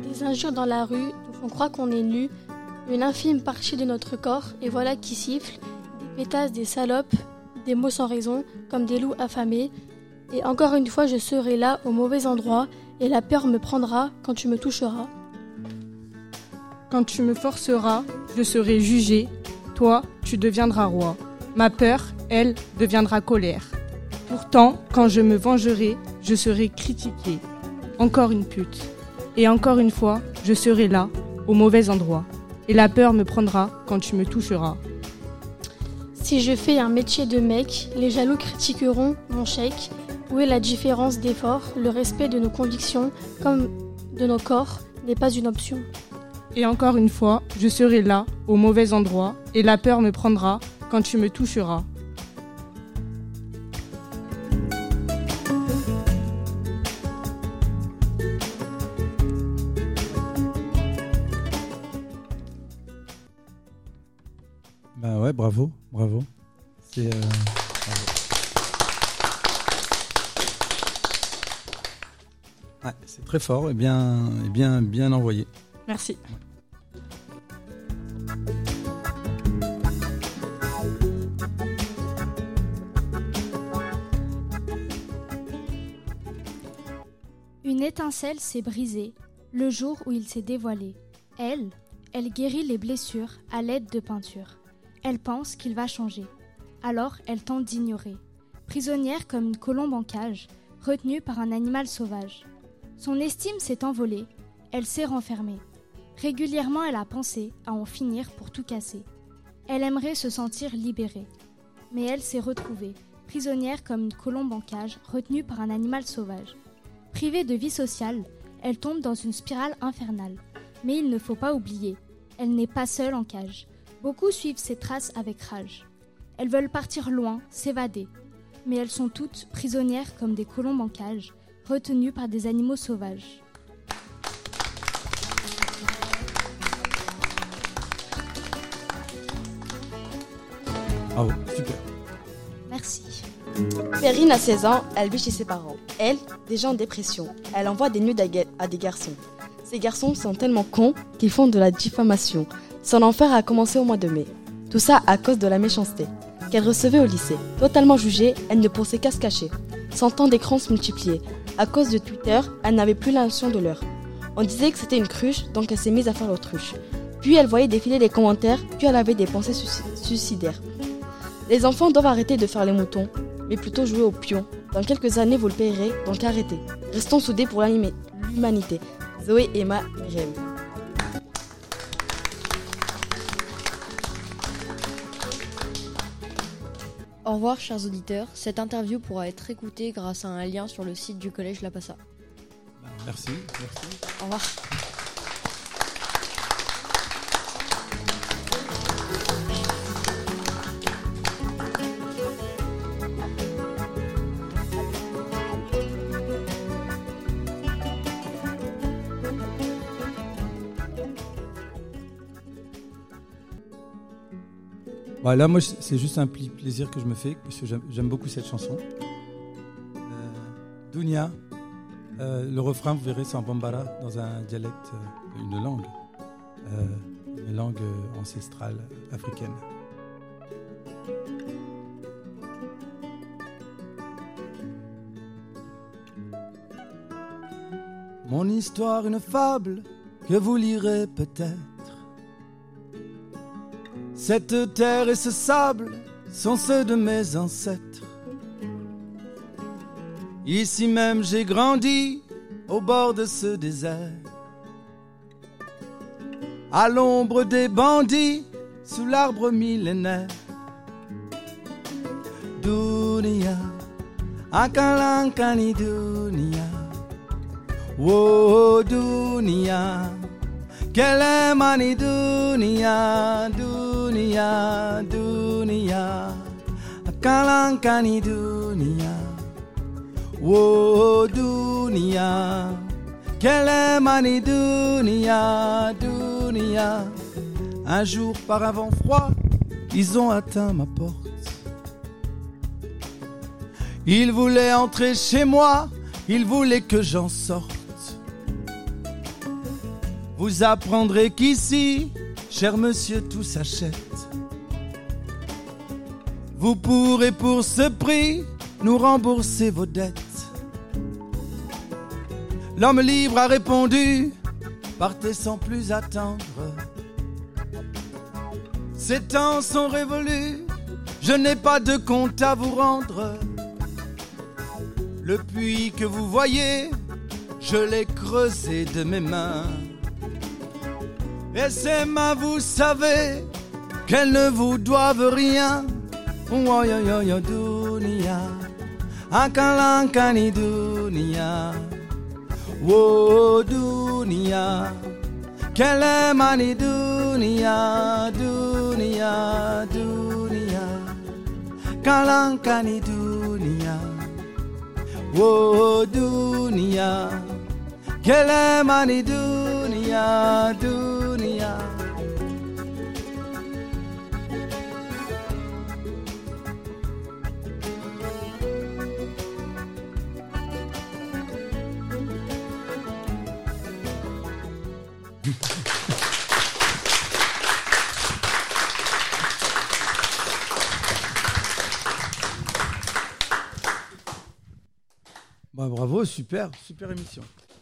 Des 0.06 0.24
injures 0.24 0.52
dans 0.52 0.66
la 0.66 0.86
rue 0.86 1.12
font 1.42 1.50
croire 1.50 1.72
qu'on 1.72 1.92
est 1.92 2.04
nu, 2.04 2.30
une 2.92 3.02
infime 3.02 3.42
partie 3.42 3.76
de 3.76 3.86
notre 3.86 4.16
corps, 4.16 4.50
et 4.62 4.70
voilà 4.70 4.96
qui 4.96 5.16
siffle, 5.16 5.60
des 6.18 6.24
pétasses, 6.24 6.52
des 6.52 6.66
salopes, 6.66 7.16
des 7.66 7.74
mots 7.74 7.90
sans 7.90 8.08
raison, 8.08 8.44
comme 8.70 8.86
des 8.86 9.00
loups 9.00 9.16
affamés, 9.18 9.72
Et 10.34 10.44
encore 10.44 10.74
une 10.74 10.88
fois, 10.88 11.06
je 11.06 11.18
serai 11.18 11.56
là 11.56 11.80
au 11.86 11.92
mauvais 11.92 12.26
endroit, 12.26 12.68
et 13.00 13.10
la 13.10 13.22
peur 13.22 13.48
me 13.48 13.60
prendra 13.60 14.10
quand 14.24 14.34
tu 14.34 14.48
me 14.48 14.58
toucheras. 14.58 15.08
Quand 16.90 17.04
tu 17.04 17.22
me 17.22 17.34
forceras, 17.34 18.04
je 18.36 18.44
serai 18.44 18.80
jugé, 18.80 19.30
toi, 19.76 20.02
tu 20.24 20.38
deviendras 20.38 20.86
roi. 20.86 21.16
Ma 21.56 21.70
peur, 21.70 22.06
elle, 22.30 22.56
deviendra 22.80 23.22
colère. 23.22 23.66
Pourtant, 24.30 24.78
quand 24.94 25.08
je 25.08 25.22
me 25.22 25.36
vengerai, 25.36 25.98
je 26.22 26.36
serai 26.36 26.70
critiqué. 26.70 27.40
Encore 28.00 28.32
une 28.32 28.46
pute. 28.46 28.95
Et 29.38 29.48
encore 29.48 29.80
une 29.80 29.92
fois, 29.92 30.22
je 30.46 30.54
serai 30.54 30.88
là, 30.88 31.10
au 31.48 31.54
mauvais 31.54 31.90
endroit. 31.90 32.24
Et 32.68 32.74
la 32.74 32.88
peur 32.88 33.14
me 33.14 33.24
prendra 33.24 33.70
quand 33.86 34.00
tu 34.00 34.16
me 34.16 34.26
toucheras. 34.26 34.78
Si 36.14 36.42
je 36.42 36.56
fais 36.56 36.80
un 36.80 36.90
métier 36.90 37.26
de 37.26 37.40
mec, 37.40 37.90
les 37.96 38.10
jaloux 38.10 38.38
critiqueront 38.38 39.16
mon 39.30 39.46
chèque. 39.46 39.92
Où 40.32 40.40
est 40.40 40.46
la 40.46 40.60
différence 40.60 41.20
d'effort 41.20 41.62
Le 41.78 41.90
respect 41.90 42.30
de 42.30 42.40
nos 42.40 42.50
convictions, 42.50 43.12
comme 43.44 43.70
de 44.18 44.26
nos 44.26 44.40
corps, 44.40 44.80
n'est 45.06 45.16
pas 45.16 45.30
une 45.30 45.48
option. 45.48 45.78
Et 46.56 46.66
encore 46.66 46.98
une 46.98 47.10
fois, 47.10 47.44
je 47.60 47.68
serai 47.68 48.02
là, 48.02 48.26
au 48.48 48.56
mauvais 48.56 48.94
endroit, 48.94 49.36
et 49.54 49.62
la 49.62 49.78
peur 49.78 50.02
me 50.02 50.12
prendra 50.12 50.60
quand 50.90 51.02
tu 51.02 51.18
me 51.18 51.30
toucheras. 51.30 51.84
Bravo, 65.46 65.72
bravo. 65.92 66.24
C'est 66.82 67.06
euh. 67.06 67.22
Ouais, 72.84 72.92
c'est 73.06 73.24
très 73.26 73.38
fort 73.40 73.70
et 73.70 73.76
bien, 73.76 74.26
et 74.44 74.50
bien, 74.50 74.82
bien 74.82 75.12
envoyé. 75.12 75.46
Merci. 75.88 76.18
Une 87.64 87.84
étincelle 87.84 88.40
s'est 88.40 88.64
brisée 88.64 89.14
le 89.54 89.70
jour 89.70 90.02
où 90.08 90.12
il 90.12 90.28
s'est 90.28 90.42
dévoilé. 90.42 90.96
Elle, 91.38 91.70
elle 92.14 92.32
guérit 92.32 92.64
les 92.64 92.80
blessures 92.80 93.34
à 93.52 93.62
l'aide 93.62 93.86
de 93.92 94.00
peinture. 94.00 94.58
Elle 95.08 95.20
pense 95.20 95.56
qu'il 95.56 95.76
va 95.76 95.86
changer. 95.86 96.26
Alors 96.82 97.18
elle 97.28 97.44
tente 97.44 97.66
d'ignorer. 97.66 98.18
Prisonnière 98.66 99.28
comme 99.28 99.50
une 99.50 99.58
colombe 99.58 99.94
en 99.94 100.02
cage, 100.02 100.48
retenue 100.82 101.22
par 101.22 101.40
un 101.40 101.52
animal 101.52 101.86
sauvage. 101.86 102.44
Son 102.98 103.20
estime 103.20 103.60
s'est 103.60 103.84
envolée, 103.84 104.26
elle 104.72 104.88
s'est 104.88 105.06
renfermée. 105.06 105.60
Régulièrement 106.18 106.84
elle 106.84 106.96
a 106.96 107.06
pensé 107.06 107.54
à 107.68 107.74
en 107.74 107.86
finir 107.86 108.32
pour 108.32 108.50
tout 108.50 108.64
casser. 108.64 109.04
Elle 109.68 109.84
aimerait 109.84 110.16
se 110.16 110.32
sentir 110.32 110.72
libérée. 110.74 111.28
Mais 111.92 112.06
elle 112.06 112.22
s'est 112.24 112.40
retrouvée, 112.40 112.96
prisonnière 113.28 113.84
comme 113.84 114.06
une 114.06 114.14
colombe 114.14 114.54
en 114.54 114.62
cage, 114.62 114.98
retenue 115.12 115.44
par 115.44 115.62
un 115.62 115.70
animal 115.70 116.04
sauvage. 116.04 116.56
Privée 117.14 117.44
de 117.44 117.54
vie 117.54 117.70
sociale, 117.70 118.24
elle 118.64 118.80
tombe 118.80 119.02
dans 119.02 119.14
une 119.14 119.34
spirale 119.34 119.78
infernale. 119.82 120.38
Mais 120.84 120.98
il 120.98 121.12
ne 121.12 121.20
faut 121.20 121.36
pas 121.36 121.54
oublier, 121.54 121.96
elle 122.40 122.56
n'est 122.56 122.66
pas 122.66 122.88
seule 122.88 123.14
en 123.14 123.24
cage. 123.24 123.68
Beaucoup 124.06 124.30
suivent 124.30 124.60
ses 124.60 124.76
traces 124.76 125.12
avec 125.16 125.42
rage. 125.42 125.88
Elles 126.38 126.48
veulent 126.48 126.70
partir 126.70 127.10
loin, 127.10 127.42
s'évader. 127.50 128.08
Mais 128.68 128.76
elles 128.76 128.92
sont 128.92 129.10
toutes 129.10 129.48
prisonnières 129.52 130.16
comme 130.20 130.36
des 130.36 130.46
colombes 130.46 130.82
en 130.82 130.90
cage, 130.90 131.34
retenues 131.68 132.12
par 132.12 132.28
des 132.28 132.46
animaux 132.46 132.76
sauvages. 132.76 133.42
Bravo, 141.10 141.32
super. 141.56 141.76
Merci. 142.70 143.24
Perrine 144.02 144.32
a 144.32 144.38
16 144.38 144.66
ans, 144.66 144.84
elle 144.96 145.10
vit 145.10 145.18
chez 145.18 145.32
ses 145.32 145.46
parents. 145.46 145.78
Elle, 145.98 146.18
déjà 146.48 146.70
en 146.70 146.76
dépression, 146.76 147.30
elle 147.56 147.68
envoie 147.68 147.90
des 147.90 148.02
nudes 148.02 148.22
à 148.60 148.68
des 148.68 148.78
garçons. 148.78 149.16
Ces 149.64 149.80
garçons 149.80 150.14
sont 150.14 150.36
tellement 150.36 150.64
cons 150.64 150.94
qu'ils 151.18 151.32
font 151.32 151.48
de 151.48 151.58
la 151.58 151.72
diffamation. 151.72 152.46
Son 152.86 153.02
enfer 153.02 153.34
a 153.34 153.42
commencé 153.42 153.80
au 153.80 153.84
mois 153.84 153.98
de 153.98 154.08
mai. 154.08 154.26
Tout 154.70 154.78
ça 154.78 155.02
à 155.08 155.18
cause 155.18 155.40
de 155.40 155.48
la 155.48 155.58
méchanceté 155.58 156.06
qu'elle 156.52 156.64
recevait 156.68 157.00
au 157.00 157.06
lycée. 157.06 157.36
Totalement 157.60 157.98
jugée, 157.98 158.36
elle 158.50 158.60
ne 158.60 158.68
pensait 158.68 159.00
qu'à 159.00 159.10
se 159.10 159.18
cacher. 159.18 159.50
Son 159.96 160.12
temps 160.12 160.28
d'écran 160.28 160.60
se 160.60 160.72
multipliait. 160.72 161.20
À 161.58 161.66
cause 161.66 161.90
de 161.90 161.98
Twitter, 161.98 162.40
elle 162.64 162.76
n'avait 162.76 162.94
plus 162.94 163.12
la 163.12 163.24
notion 163.24 163.50
de 163.50 163.58
l'heure. 163.58 163.82
On 164.36 164.44
disait 164.44 164.70
que 164.70 164.78
c'était 164.78 164.98
une 165.00 165.08
cruche, 165.08 165.46
donc 165.54 165.72
elle 165.72 165.78
s'est 165.80 165.90
mise 165.90 166.08
à 166.08 166.14
faire 166.14 166.28
l'autruche. 166.28 166.76
Puis 167.22 167.36
elle 167.36 167.48
voyait 167.48 167.68
défiler 167.68 167.98
les 167.98 168.10
commentaires, 168.10 168.60
puis 168.78 168.86
elle 168.86 168.96
avait 168.96 169.16
des 169.16 169.26
pensées 169.26 169.54
suici- 169.54 169.82
suicidaires. 169.96 170.62
Les 171.50 171.66
enfants 171.66 171.90
doivent 171.90 172.06
arrêter 172.06 172.38
de 172.38 172.46
faire 172.46 172.66
les 172.66 172.72
moutons, 172.74 173.10
mais 173.50 173.56
plutôt 173.58 173.88
jouer 173.88 174.04
au 174.04 174.12
pion. 174.12 174.46
Dans 174.74 174.84
quelques 174.84 175.18
années, 175.18 175.38
vous 175.38 175.48
le 175.48 175.54
payerez, 175.54 175.92
donc 176.06 176.24
arrêtez. 176.24 176.60
Restons 176.94 177.20
soudés 177.20 177.48
pour 177.48 177.64
l'humanité. 177.64 178.80
Zoé, 179.26 179.50
Emma, 179.56 179.82
Myriam. 180.00 180.30
Au 187.36 187.38
revoir, 187.38 187.60
chers 187.60 187.86
auditeurs. 187.86 188.30
Cette 188.34 188.60
interview 188.60 188.98
pourra 188.98 189.28
être 189.28 189.50
écoutée 189.50 189.92
grâce 189.92 190.24
à 190.24 190.30
un 190.30 190.46
lien 190.46 190.70
sur 190.70 190.86
le 190.86 190.96
site 190.96 191.20
du 191.20 191.32
collège 191.32 191.60
La 191.60 191.70
Passa. 191.70 191.98
Merci, 193.06 193.32
merci. 193.60 193.98
Au 194.22 194.24
revoir. 194.24 194.42
Bah, 215.26 215.36
là, 215.36 215.48
moi, 215.48 215.60
c'est 215.60 215.98
juste 215.98 216.20
un 216.20 216.28
plaisir 216.28 216.92
que 216.92 217.00
je 217.00 217.06
me 217.06 217.16
fais, 217.16 217.36
parce 217.44 217.60
que 217.60 217.66
j'aime 217.66 218.10
beaucoup 218.10 218.28
cette 218.28 218.46
chanson. 218.46 218.78
Euh, 219.96 220.02
Dunia, 220.94 221.32
euh, 222.20 222.48
le 222.48 222.62
refrain, 222.62 222.94
vous 222.94 223.04
verrez, 223.04 223.24
c'est 223.24 223.36
en 223.36 223.42
bambara, 223.42 223.86
dans 224.04 224.20
un 224.20 224.44
dialecte, 224.44 224.94
euh, 224.94 225.42
une 225.42 225.64
langue, 225.64 225.88
euh, 226.74 226.86
une 227.48 227.56
langue 227.56 227.80
ancestrale 228.20 228.78
africaine. 229.12 229.50
Mon 238.28 238.48
histoire, 238.48 239.08
une 239.08 239.20
fable 239.20 239.82
que 240.30 240.36
vous 240.36 240.56
lirez 240.56 241.08
peut-être. 241.08 241.75
Cette 244.28 244.74
terre 244.74 245.08
et 245.08 245.14
ce 245.14 245.30
sable 245.30 245.92
sont 246.34 246.58
ceux 246.58 246.84
de 246.84 246.96
mes 246.96 247.36
ancêtres. 247.36 248.02
Ici 250.48 250.88
même 250.88 251.24
j'ai 251.24 251.46
grandi 251.46 252.24
au 252.68 252.82
bord 252.82 253.14
de 253.14 253.26
ce 253.26 253.56
désert. 253.56 254.18
À 256.72 256.90
l'ombre 256.90 257.44
des 257.44 257.68
bandits, 257.68 258.44
sous 258.84 259.06
l'arbre 259.06 259.52
millénaire. 259.52 260.28
Dunia, 262.64 263.58
akalankani 264.52 265.72
dunia. 265.76 266.68
Oh 268.00 268.82
dunia, 268.84 270.10
kelemani 270.94 271.96
dunia, 271.96 273.50
dunia, 273.56 273.75
dunia, 274.16 275.04
dunia. 275.12 276.34
Dunia, 281.34 282.70
kelemani 283.40 284.42
dunia, 284.42 285.94
dunia. 286.00 287.06
Un 287.86 288.04
jour 288.06 288.34
par 288.48 288.64
un 288.64 288.72
vent 288.72 288.90
froid, 289.04 289.30
ils 289.94 290.18
ont 290.18 290.30
atteint 290.30 290.74
ma 290.74 290.86
porte. 290.86 291.16
Ils 294.08 294.32
voulaient 294.32 294.74
entrer 294.74 295.16
chez 295.16 295.46
moi, 295.46 295.90
ils 296.30 296.46
voulaient 296.46 296.82
que 296.82 297.02
j'en 297.02 297.28
sorte. 297.28 297.74
Vous 300.38 300.64
apprendrez 300.64 301.32
qu'ici, 301.32 302.12
cher 302.50 302.78
monsieur, 302.78 303.22
tout 303.22 303.44
s'achète. 303.44 304.05
Vous 306.66 306.76
pourrez 306.76 307.32
pour 307.32 307.64
ce 307.64 307.90
prix 307.90 308.44
nous 308.82 308.98
rembourser 308.98 309.70
vos 309.70 309.86
dettes. 309.86 310.16
L'homme 312.76 313.02
libre 313.02 313.38
a 313.38 313.46
répondu, 313.46 314.34
partez 314.98 315.34
sans 315.34 315.60
plus 315.60 315.92
attendre. 315.92 316.44
Ces 318.98 319.20
temps 319.20 319.62
sont 319.62 319.90
révolus, 319.90 320.66
je 321.22 321.34
n'ai 321.34 321.56
pas 321.56 321.80
de 321.80 321.98
compte 321.98 322.42
à 322.42 322.56
vous 322.56 322.74
rendre. 322.74 323.38
Le 325.22 325.38
puits 325.38 325.94
que 325.96 326.06
vous 326.06 326.28
voyez, 326.28 326.90
je 327.62 327.78
l'ai 327.78 328.06
creusé 328.06 328.86
de 328.86 329.04
mes 329.04 329.20
mains. 329.20 329.68
Et 331.56 331.70
ces 331.70 332.06
mains, 332.06 332.34
vous 332.34 332.60
savez, 332.60 333.46
qu'elles 334.08 334.32
ne 334.32 334.50
vous 334.50 334.80
doivent 334.80 335.30
rien. 335.32 335.86
Woyoyoyo 336.50 337.40
dunia, 337.42 338.40
akalankani 339.32 340.52
dunia. 340.52 341.74
Wo 342.84 343.64
dunia, 343.64 344.92
kelemani 345.74 346.76
dunia, 346.76 348.32
dunia, 348.38 349.88
dunia. 349.94 350.86
Kalankani 352.04 353.02
dunia. 353.02 353.98
Wo 355.34 356.06
dunia, 356.06 357.30
kelemani 358.22 359.24
dunia, 359.24 360.76
dunia. 360.80 361.15
Bah, 385.86 385.92
bravo, 385.92 386.26
super, 386.26 386.72
super 386.84 387.12
émission. 387.12 387.44